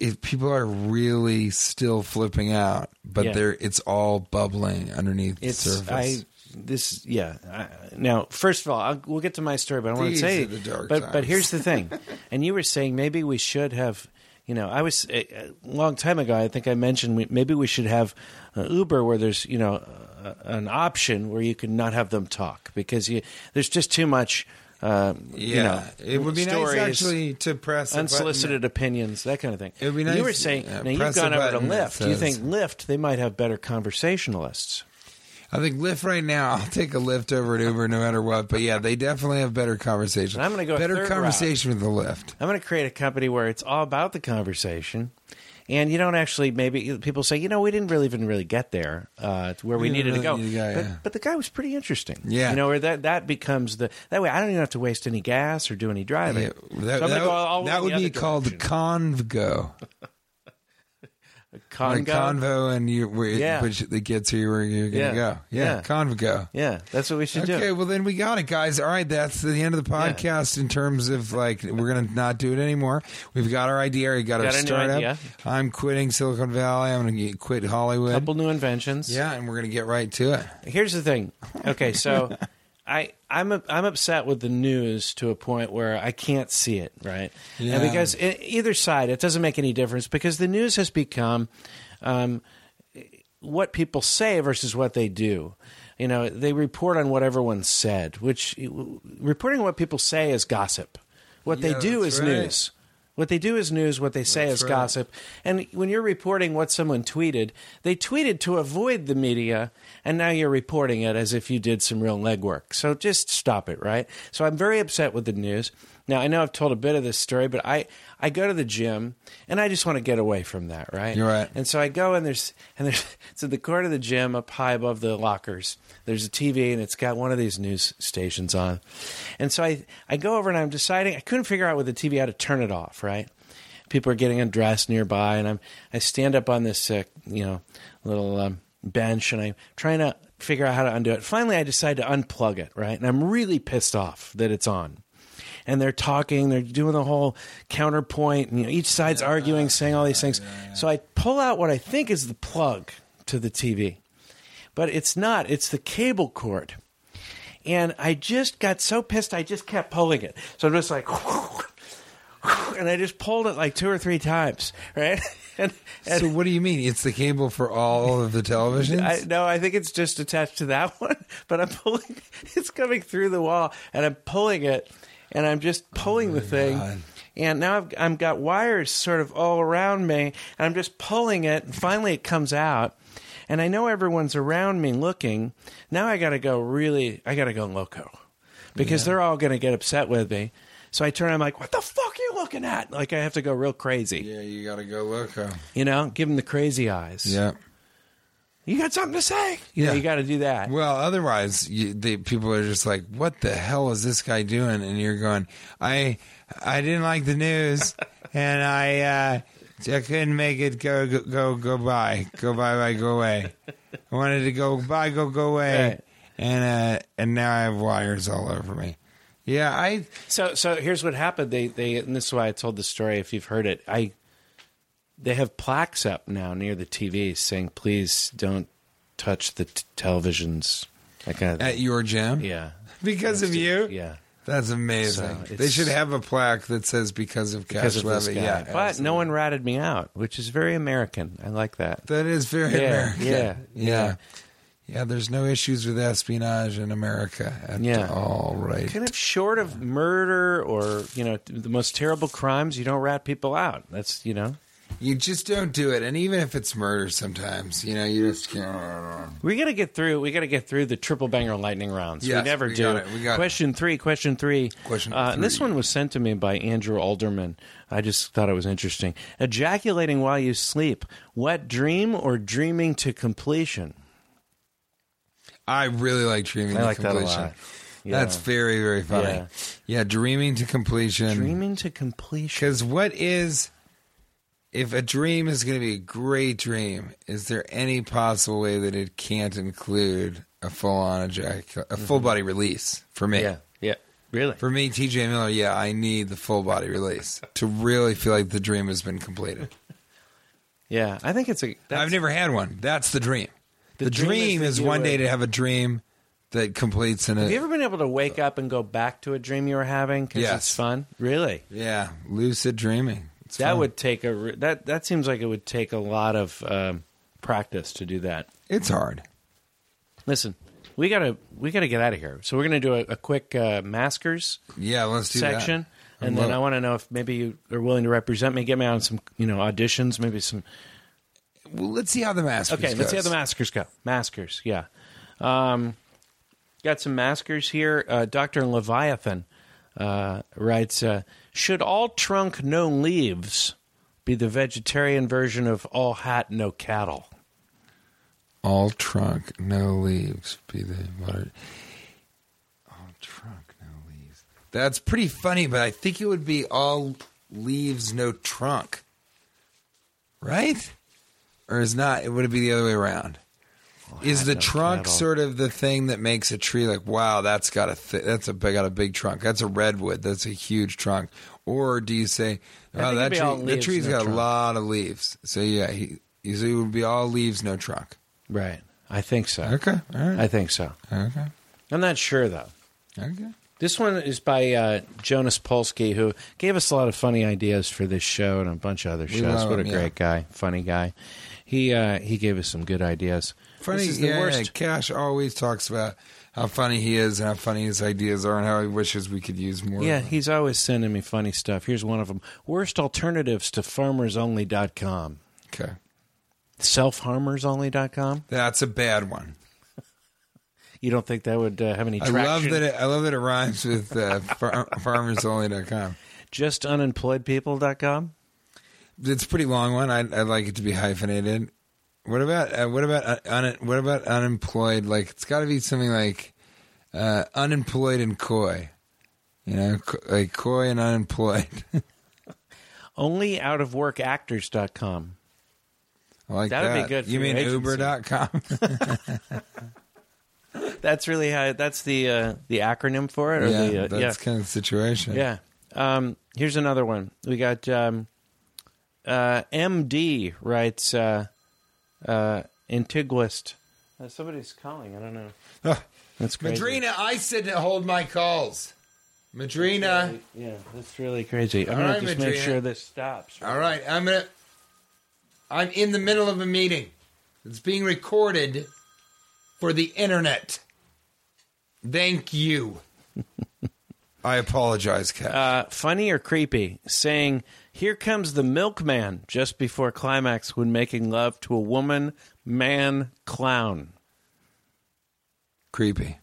[0.00, 3.32] if people are really still flipping out but Yeah.
[3.32, 6.22] they're it's all bubbling underneath It's the surface.
[6.22, 6.24] I
[6.56, 7.36] this yeah.
[7.50, 7.66] I,
[7.96, 10.44] now, first of all, I'll, we'll get to my story, but I want to say,
[10.44, 11.90] the dark but but here's the thing,
[12.30, 14.06] and you were saying maybe we should have.
[14.46, 16.36] You know, I was a, a long time ago.
[16.36, 18.14] I think I mentioned we, maybe we should have
[18.56, 19.82] uh, Uber where there's you know
[20.22, 23.22] uh, an option where you can not have them talk because you,
[23.54, 24.46] there's just too much.
[24.84, 25.82] Uh, yeah, you know,
[26.12, 28.00] it would be stories, nice actually to press button.
[28.00, 29.72] unsolicited opinions, that kind of thing.
[29.80, 32.02] It would be You were saying yeah, now you've gone over to Lyft.
[32.02, 34.84] Do you think Lyft they might have better conversationalists?
[35.50, 36.50] I think Lyft right now.
[36.56, 38.48] I'll take a Lyft over at Uber no matter what.
[38.50, 40.42] But yeah, they definitely have better conversation.
[40.42, 42.34] I'm gonna go better conversation with the Lyft.
[42.38, 45.12] I'm going to create a company where it's all about the conversation.
[45.68, 48.70] And you don't actually maybe people say, you know, we didn't really even really get
[48.70, 50.36] there uh, to where we, We needed didn't to go.
[50.36, 50.96] need but, yeah.
[51.02, 52.18] but the guy was pretty interesting.
[52.24, 52.50] Yeah.
[52.50, 55.06] you know, where that that becomes the that way I don't even have to waste
[55.06, 56.42] any gas or do any driving.
[56.42, 56.50] Yeah,
[56.84, 58.44] that, So that- all the that would be called.
[58.44, 59.72] Convgo.
[61.70, 61.96] Congo.
[61.96, 63.60] Like convo, and you where Yeah.
[63.62, 65.14] which that gets you where you're gonna Yeah.
[65.14, 65.38] go.
[65.50, 65.80] Yeah, Yeah.
[65.82, 66.48] Convgo.
[66.52, 67.58] Yeah, that's what we should Okay, do.
[67.58, 68.80] Okay, well then we got it, guys.
[68.80, 72.38] All right, that's the end of the podcast in terms of like we're gonna not
[72.38, 73.02] do it anymore.
[73.34, 74.12] We've got our idea.
[74.14, 75.18] We got, our Got a new startup.
[75.44, 76.90] I'm quitting Silicon Valley.
[76.90, 78.12] I'm gonna get, quit Hollywood.
[78.12, 79.08] couple new inventions.
[79.14, 80.46] yeah, and we're gonna get right to it.
[80.66, 81.32] Here's the thing.
[81.66, 82.36] Okay, so
[82.86, 86.92] I I'm I'm upset with the news to a point where I can't see it,
[87.02, 87.32] right?
[87.58, 87.74] Yeah.
[87.74, 91.48] And because e- either side, it doesn't make any difference because the news has become
[92.02, 92.42] um,
[93.40, 95.54] what people say versus what they do.
[95.98, 98.56] You know, they report on what everyone said, which
[99.20, 100.98] reporting what people say is gossip.
[101.44, 102.28] What Yeah, they do is right.
[102.28, 102.70] news.
[103.14, 104.00] What they do is news.
[104.00, 104.70] What they say That's is right.
[104.70, 105.12] gossip.
[105.44, 107.50] And when you're reporting what someone tweeted,
[107.82, 109.70] they tweeted to avoid the media,
[110.04, 112.72] and now you're reporting it as if you did some real legwork.
[112.72, 114.08] So just stop it, right?
[114.32, 115.70] So I'm very upset with the news.
[116.06, 117.86] Now I know I've told a bit of this story, but I
[118.20, 119.14] I go to the gym
[119.48, 121.16] and I just want to get away from that, right?
[121.16, 121.48] You're right.
[121.54, 124.50] And so I go and there's and there's so the court of the gym up
[124.50, 125.78] high above the lockers.
[126.04, 128.80] There's a TV and it's got one of these news stations on,
[129.38, 131.94] and so I I go over and I'm deciding I couldn't figure out with the
[131.94, 133.02] TV how to turn it off.
[133.02, 133.28] Right,
[133.88, 135.60] people are getting undressed nearby, and I'm
[135.92, 137.62] I stand up on this uh, you know
[138.04, 141.22] little um, bench and I'm trying to figure out how to undo it.
[141.22, 142.72] Finally, I decide to unplug it.
[142.76, 144.98] Right, and I'm really pissed off that it's on
[145.66, 147.36] and they're talking, they're doing the whole
[147.68, 150.40] counterpoint, and you know, each side's arguing, saying all these things.
[150.74, 152.90] So I pull out what I think is the plug
[153.26, 153.96] to the TV,
[154.74, 155.50] but it's not.
[155.50, 156.74] It's the cable cord,
[157.64, 160.36] and I just got so pissed, I just kept pulling it.
[160.58, 161.08] So I'm just like.
[162.78, 165.20] And I just pulled it like two or three times, right?
[165.56, 165.72] And,
[166.04, 166.80] and So what do you mean?
[166.80, 169.00] It's the cable for all of the televisions?
[169.00, 171.14] I, no, I think it's just attached to that one.
[171.46, 172.16] But I'm pulling.
[172.56, 174.90] It's coming through the wall, and I'm pulling it,
[175.34, 176.78] and I'm just pulling oh the thing.
[176.78, 176.98] God.
[177.36, 181.44] And now I've, I've got wires sort of all around me, and I'm just pulling
[181.44, 182.96] it, and finally it comes out.
[183.48, 185.52] and I know everyone's around me looking.
[185.90, 187.20] Now I got to go really.
[187.26, 188.10] I got to go loco
[188.76, 190.52] because they're all going to get upset with me.
[190.90, 191.32] So I turn.
[191.32, 193.72] I'm like, "What the fuck are you looking at?" Like I have to go real
[193.72, 194.20] crazy.
[194.20, 195.50] Yeah, you got to go loco.
[195.74, 197.26] You know, give them the crazy eyes.
[197.26, 197.52] Yeah.
[198.66, 199.58] You got something to say?
[199.74, 199.96] You know, Yeah.
[199.96, 200.70] you got to do that.
[200.70, 204.82] Well, otherwise, you, the people are just like, "What the hell is this guy doing?"
[204.82, 205.46] And you're going,
[205.80, 206.18] "I,
[206.64, 207.94] I didn't like the news,
[208.34, 209.40] and I, uh,
[209.94, 213.52] I couldn't make it go, go, go, go by, go by, by, go away.
[213.68, 216.00] I wanted to go by, go, go away, Right.
[216.38, 218.96] and uh, and now I have wires all over me.
[219.44, 221.50] Yeah, I, So, so here's what happened.
[221.50, 223.18] They, they, and this is why I told the story.
[223.18, 224.12] If you've heard it, I,
[225.24, 228.68] they have plaques up now near the TV saying, "Please don't
[229.16, 230.86] touch the t- televisions."
[231.24, 232.70] That kind of at your gym, Yeah,
[233.02, 233.88] because of you.
[233.90, 234.16] yeah.
[234.46, 235.46] That's amazing.
[235.46, 238.40] So they should have a plaque that says "because of Because Cash of this Levy."
[238.40, 241.38] Yeah, but no one ratted me out, which is very American.
[241.42, 242.06] I like that.
[242.08, 242.78] That is very Yeah,
[243.14, 243.26] American.
[243.26, 244.14] yeah, yeah, yeah.
[244.86, 245.04] yeah.
[245.04, 248.06] There's no issues with espionage in America at Yeah.
[248.10, 248.86] all, right?
[248.86, 253.24] Kind of short of murder or you know the most terrible crimes, you don't rat
[253.24, 253.84] people out.
[253.90, 254.56] That's you know
[255.00, 258.50] You just don't do it, and even if it's murder, sometimes you know you just
[258.50, 259.30] can't.
[259.42, 260.20] We got to get through.
[260.20, 262.26] We got to get through the triple banger lightning rounds.
[262.26, 262.82] Yes, we never we do.
[262.82, 263.36] got it, we got it.
[263.36, 263.98] question three.
[263.98, 264.70] Question three.
[264.84, 267.56] Question Uh, and this one was sent to me by Andrew Alderman.
[267.90, 269.14] I just thought it was interesting.
[269.38, 271.04] Ejaculating while you sleep.
[271.34, 273.94] Wet dream or dreaming to completion?
[275.66, 276.76] I really like dreaming.
[276.76, 277.42] I to like that a completion.
[277.42, 277.52] lot.
[278.04, 278.18] Yeah.
[278.20, 279.28] That's very very funny.
[279.28, 279.46] Yeah.
[279.86, 281.36] Yeah, dreaming to completion.
[281.36, 282.66] dreaming to completion.
[282.66, 283.70] Because what is,
[284.74, 288.78] if a dream is going to be a great dream, is there any possible way
[288.80, 293.38] that it can't include a full on ejaculate, a full body release for me?
[293.38, 293.46] Mm-hmm.
[293.46, 293.56] Yeah.
[293.80, 293.94] Yeah.
[294.32, 294.54] Really.
[294.56, 298.48] For me, TJ Miller, yeah, I need the full body release to really feel like
[298.48, 299.68] the dream has been completed.
[300.88, 301.18] yeah.
[301.22, 301.76] I think it's a.
[301.88, 302.78] That's, I've never had one.
[302.80, 303.46] That's the dream.
[303.98, 306.02] The, The dream, dream is is, one day to have a dream
[306.50, 309.22] that completes in a Have you ever been able to wake up and go back
[309.22, 310.54] to a dream you were having because Yes.
[310.56, 311.06] it's fun?
[311.20, 311.62] Really?
[311.70, 313.30] yeah lucid dreaming.
[313.54, 313.78] It's That fun.
[313.78, 317.04] would take a re- that that seems like it would take a lot of um,
[317.40, 318.48] practice to do that.
[318.68, 319.22] It's hard.
[320.26, 320.56] Listen,
[320.96, 322.40] we gotta we gotta get out of here.
[322.42, 325.86] So we're gonna do a, a quick uh, maskers Yeah, let's do section,
[326.18, 326.26] that.
[326.26, 328.76] and then I want to know if maybe you are willing to represent me, get
[328.76, 330.64] me on some you know auditions, maybe some.
[331.72, 332.72] Well, let's see how the mask.
[332.72, 333.84] Okay, let's see how the maskers go.
[334.04, 334.86] Maskers, yeah.
[335.40, 335.94] Um,
[336.82, 338.04] got some maskers here.
[338.08, 339.44] Uh, Doctor Leviathan
[339.96, 341.22] uh, writes: uh,
[341.56, 343.76] Should all trunk no leaves
[344.24, 347.28] be the vegetarian version of all hat no cattle?
[348.64, 350.58] All trunk, no leaves.
[350.66, 350.96] Be the
[352.90, 354.42] all trunk, no leaves.
[354.72, 357.14] That's pretty funny, but I think it would be all
[357.52, 359.04] leaves, no trunk.
[360.40, 360.92] Right?
[361.68, 362.24] Or is not?
[362.24, 363.38] It would it be the other way around?
[364.22, 367.88] Is the trunk sort of the thing that makes a tree like wow that's got
[367.90, 370.96] a th- that's a big- got a big trunk that's a redwood that's a huge
[370.96, 371.30] trunk
[371.66, 372.60] or do you say
[372.94, 375.60] oh that it'd be all tree leaves, tree's no got a lot of leaves so
[375.60, 378.16] yeah he, he so it would be all leaves no trunk
[378.48, 378.80] Right.
[379.10, 379.62] I think so.
[379.64, 380.92] okay right I think so.
[381.12, 381.46] okay
[381.90, 382.68] I'm not sure though.
[383.18, 387.44] okay This one is by uh, Jonas Polsky, who gave us a lot of funny
[387.44, 389.64] ideas for this show and a bunch of other shows.
[389.66, 390.40] What a him, great yeah.
[390.40, 391.12] guy, funny guy.
[391.64, 393.52] He uh, he gave us some good ideas.
[393.84, 394.72] Funny This is the yeah, worst.
[394.72, 396.14] Cash always talks about
[396.52, 399.42] how funny he is and how funny his ideas are and how he wishes we
[399.42, 401.84] could use more Yeah, he's always sending me funny stuff.
[401.84, 405.40] Here's one of them: worst alternatives to farmersonly.com.
[405.74, 405.92] okay
[406.78, 408.44] Selfharmersonly.com.
[408.48, 409.54] that's a bad one
[411.00, 413.34] You don't think that would uh, have any I love that it, I love that
[413.34, 416.16] it rhymes with uh, far, farmersonly.com
[416.50, 418.32] Just unemployedpeople.com.
[419.22, 420.10] It's a pretty long one.
[420.10, 421.70] I'd, I'd like it to be hyphenated.
[422.26, 425.04] What about uh, what about uh, un, what about unemployed?
[425.04, 426.54] Like it's got to be something like
[427.12, 428.90] uh, unemployed and coy.
[429.66, 431.84] You know, co- like coy and unemployed.
[433.16, 435.36] Only out of work actors.com.
[436.48, 437.56] I like That'd be good for You mean.
[437.56, 438.48] Uber.com?
[441.00, 441.72] That's really how.
[441.72, 443.62] That's the uh, the acronym for it.
[443.62, 445.34] Or yeah, the, uh, that's kind of the situation.
[445.34, 445.58] Yeah.
[445.94, 447.30] Um, here's another one.
[447.46, 448.26] We got um,
[449.24, 451.14] uh, MD writes
[452.26, 453.74] uh, Antiguist.
[454.22, 455.16] Uh, somebody's calling.
[455.16, 455.48] I don't know.
[455.84, 455.98] Ugh.
[456.38, 456.82] That's crazy.
[456.82, 458.92] Madrina, I said to hold my calls.
[459.54, 460.38] Madrina.
[460.54, 461.88] Yeah, that's really crazy.
[461.88, 463.60] I'm All gonna right, just make sure this stops.
[463.62, 464.44] All right, I'm gonna.
[465.70, 467.10] I'm in the middle of a meeting.
[467.64, 468.86] It's being recorded
[469.80, 470.80] for the internet.
[472.08, 473.00] Thank you.
[474.44, 475.54] I apologize, Kat.
[475.54, 476.98] Uh, funny or creepy?
[477.06, 477.62] Saying
[477.96, 482.32] Here comes the milkman just before climax when making love to a woman,
[482.64, 484.14] man, clown.
[485.92, 486.38] Creepy.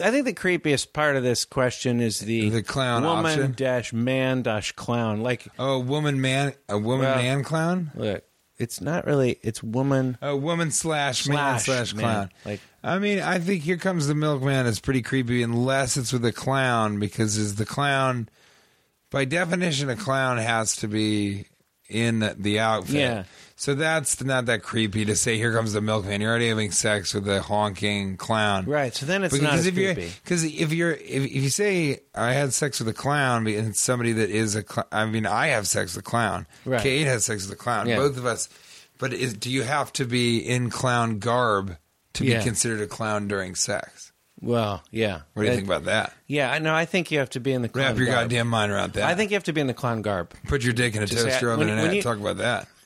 [0.00, 3.54] I think the creepiest part of this question is the, The clown woman option?
[3.56, 5.22] dash man dash clown.
[5.22, 7.90] Like, Oh, woman, man, a woman, Well- man, clown.
[7.96, 8.22] look,
[8.58, 9.40] it's not really.
[9.42, 10.18] It's woman.
[10.22, 12.02] A woman slash man Slash man.
[12.04, 12.30] clown.
[12.44, 16.24] Like- I mean, I think here comes the milkman is pretty creepy unless it's with
[16.24, 18.28] a clown because is the clown
[19.10, 21.46] by definition a clown has to be
[21.88, 22.94] in the outfit.
[22.96, 23.24] Yeah.
[23.54, 26.20] So that's not that creepy to say here comes the milkman.
[26.20, 28.66] You're already having sex with a honking clown.
[28.66, 28.94] Right.
[28.94, 30.12] So then it's not because as if you're creepy.
[30.24, 33.80] because if you're if, if you say I had sex with a clown and it's
[33.80, 36.46] somebody that is a cl- I mean I have sex with a clown.
[36.64, 36.82] Right.
[36.82, 37.88] Kate has sex with a clown.
[37.88, 37.96] Yeah.
[37.96, 38.48] Both of us.
[38.98, 41.76] But is, do you have to be in clown garb
[42.14, 42.38] to Yeah.
[42.38, 44.05] be considered a clown during sex?
[44.40, 45.20] Well, yeah.
[45.32, 46.12] What do you Uh, think about that?
[46.26, 46.74] Yeah, I know.
[46.74, 48.18] I think you have to be in the clown Wrap your garb.
[48.28, 49.04] goddamn mind around that.
[49.04, 50.32] I think you have to be in the clown garb.
[50.46, 52.68] put your dick in a say- toaster oven when- and when you- talk about that.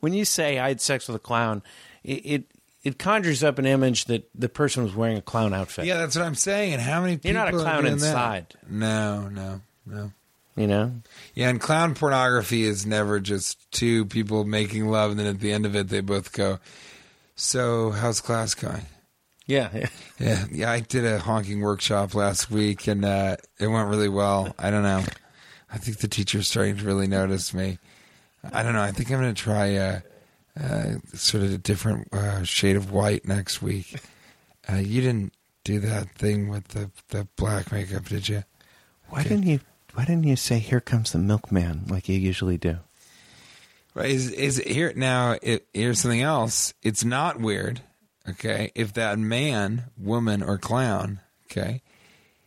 [0.00, 1.62] When you say I had sex with a clown,
[2.04, 2.44] it, it
[2.82, 5.86] it conjures up an image that the person was wearing a clown outfit.
[5.86, 6.74] Yeah, that's what I'm saying.
[6.74, 8.06] And how many people You're not a are clown doing that?
[8.06, 8.46] inside.
[8.68, 10.12] No, no, no.
[10.54, 10.92] You know.
[11.34, 15.50] Yeah, and clown pornography is never just two people making love, and then at the
[15.52, 16.60] end of it, they both go,
[17.34, 18.86] "So, how's class going?"
[19.46, 19.86] Yeah.
[20.18, 20.70] Yeah, yeah.
[20.70, 24.54] I did a honking workshop last week, and uh, it went really well.
[24.58, 25.04] I don't know.
[25.70, 27.78] I think the teacher's starting to really notice me.
[28.52, 28.82] I don't know.
[28.82, 30.00] I think I'm going to try uh,
[30.60, 34.00] uh, sort of a different uh, shade of white next week.
[34.70, 35.32] Uh, you didn't
[35.64, 38.44] do that thing with the the black makeup, did you?
[39.08, 39.60] Why didn't you?
[39.94, 42.78] Why didn't you say "Here comes the milkman" like you usually do?
[43.94, 44.10] Right?
[44.10, 45.36] Is is here now?
[45.42, 46.72] It, here's something else.
[46.82, 47.80] It's not weird.
[48.28, 51.20] Okay, if that man, woman, or clown,
[51.50, 51.82] okay,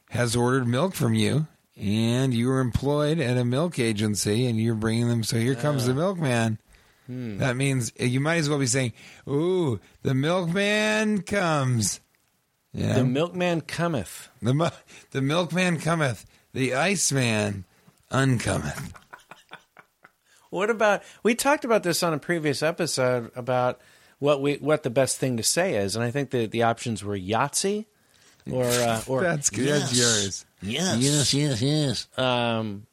[0.10, 4.76] has ordered milk from you, and you were employed at a milk agency, and you're
[4.76, 5.24] bringing them.
[5.24, 6.60] So here comes the milkman.
[7.08, 7.38] Hmm.
[7.38, 8.94] That means eh, you might as well be saying,
[9.28, 12.02] "Ooh, the milkman comes."
[12.74, 14.30] Yeah, The milkman cometh.
[14.42, 14.70] the mu-
[15.12, 16.26] the milkman cometh.
[16.54, 17.66] The iceman
[18.12, 18.94] uncometh.
[20.50, 21.04] What about?
[21.22, 23.80] We talked about this on a previous episode about
[24.20, 27.04] what we what the best thing to say is, and I think that the options
[27.04, 27.86] were Yahtzee,
[28.52, 29.68] or uh, or That's good.
[29.68, 30.46] That's yours.
[30.62, 32.08] yes, Yes, yes, yes.
[32.18, 32.86] Um,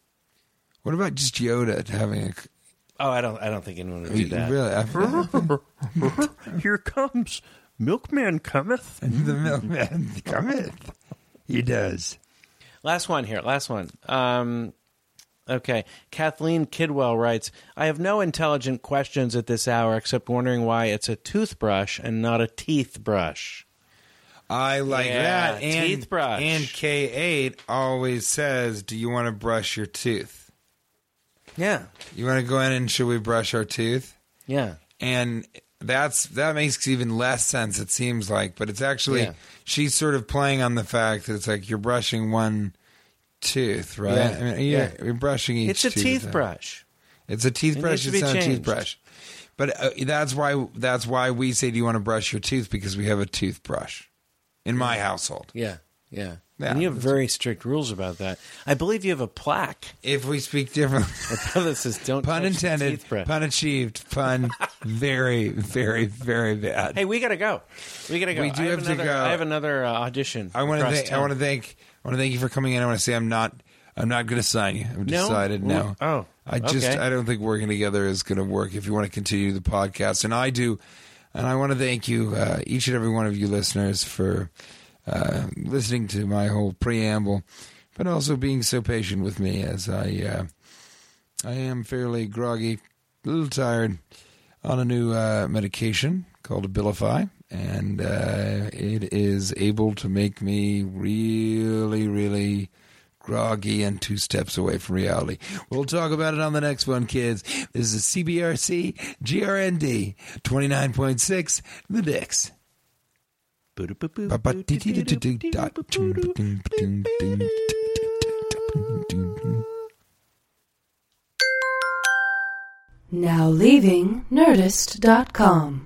[0.82, 2.32] What about just Yoda having a?
[3.00, 4.50] oh, I don't I don't think anyone would do that.
[4.50, 5.58] Really?
[6.62, 7.42] Here comes
[7.78, 9.02] milkman cometh.
[9.02, 10.92] And the milkman cometh.
[11.46, 12.18] He does.
[12.82, 13.40] Last one here.
[13.40, 13.90] Last one.
[14.08, 14.72] Um,
[15.48, 15.84] okay.
[16.10, 21.08] Kathleen Kidwell writes I have no intelligent questions at this hour except wondering why it's
[21.08, 23.66] a toothbrush and not a teeth brush.
[24.48, 25.62] I like Yeah, that.
[25.62, 26.40] And, teeth brush.
[26.42, 30.50] And Kate always says, Do you want to brush your tooth?
[31.56, 31.84] Yeah.
[32.14, 34.16] You want to go in and should we brush our tooth?
[34.46, 34.74] Yeah.
[35.00, 35.46] And
[35.80, 38.56] that's that makes even less sense, it seems like.
[38.56, 39.32] But it's actually, Yeah.
[39.64, 42.74] she's sort of playing on the fact that it's like you're brushing one
[43.46, 44.14] tooth, right?
[44.14, 44.36] Yeah.
[44.38, 44.90] I mean, you're, Yeah.
[45.02, 46.84] you're brushing each It's a teeth brush.
[47.28, 48.06] It's a teeth It brush.
[48.06, 48.96] It's not a toothbrush.
[49.56, 52.70] But uh, that's why that's why we say, "Do you want to brush your tooth?"
[52.70, 54.04] Because we have a toothbrush
[54.64, 55.50] in my household.
[55.54, 55.78] Yeah.
[56.10, 56.36] Yeah.
[56.58, 58.38] Yeah, and you have very strict rules about that.
[58.66, 61.12] I believe you have a plaque If we speak differently,
[61.54, 64.50] that says don't pun intended, teeth pun achieved, pun
[64.82, 66.94] very, very, very bad.
[66.94, 67.60] Hey, we gotta go.
[68.08, 68.40] We gotta go.
[68.40, 69.18] We do I have to another, go.
[69.18, 70.50] I have another uh, audition.
[70.54, 71.14] I want to.
[71.14, 71.76] I want to thank.
[72.06, 72.80] I want to thank you for coming in.
[72.80, 73.52] I want to say I'm not.
[73.96, 74.84] I'm not going to sign you.
[74.84, 75.96] I've decided no.
[76.00, 76.86] Oh, I just.
[76.86, 76.96] okay.
[76.96, 78.76] I don't think working together is going to work.
[78.76, 80.78] If you want to continue the podcast, and I do,
[81.34, 84.52] and I want to thank you, uh, each and every one of you listeners, for
[85.04, 87.42] uh, listening to my whole preamble,
[87.96, 90.22] but also being so patient with me as I.
[90.22, 90.44] Uh,
[91.44, 92.74] I am fairly groggy,
[93.24, 93.98] a little tired,
[94.62, 100.82] on a new uh, medication called Abilify, and uh, it is able to make me
[100.82, 102.70] really, really
[103.20, 105.38] groggy and two steps away from reality.
[105.68, 107.42] We'll talk about it on the next one, kids.
[107.72, 112.52] This is CBRC GRND 29.6, The Dicks.
[123.10, 125.85] Now leaving Nerdist.com.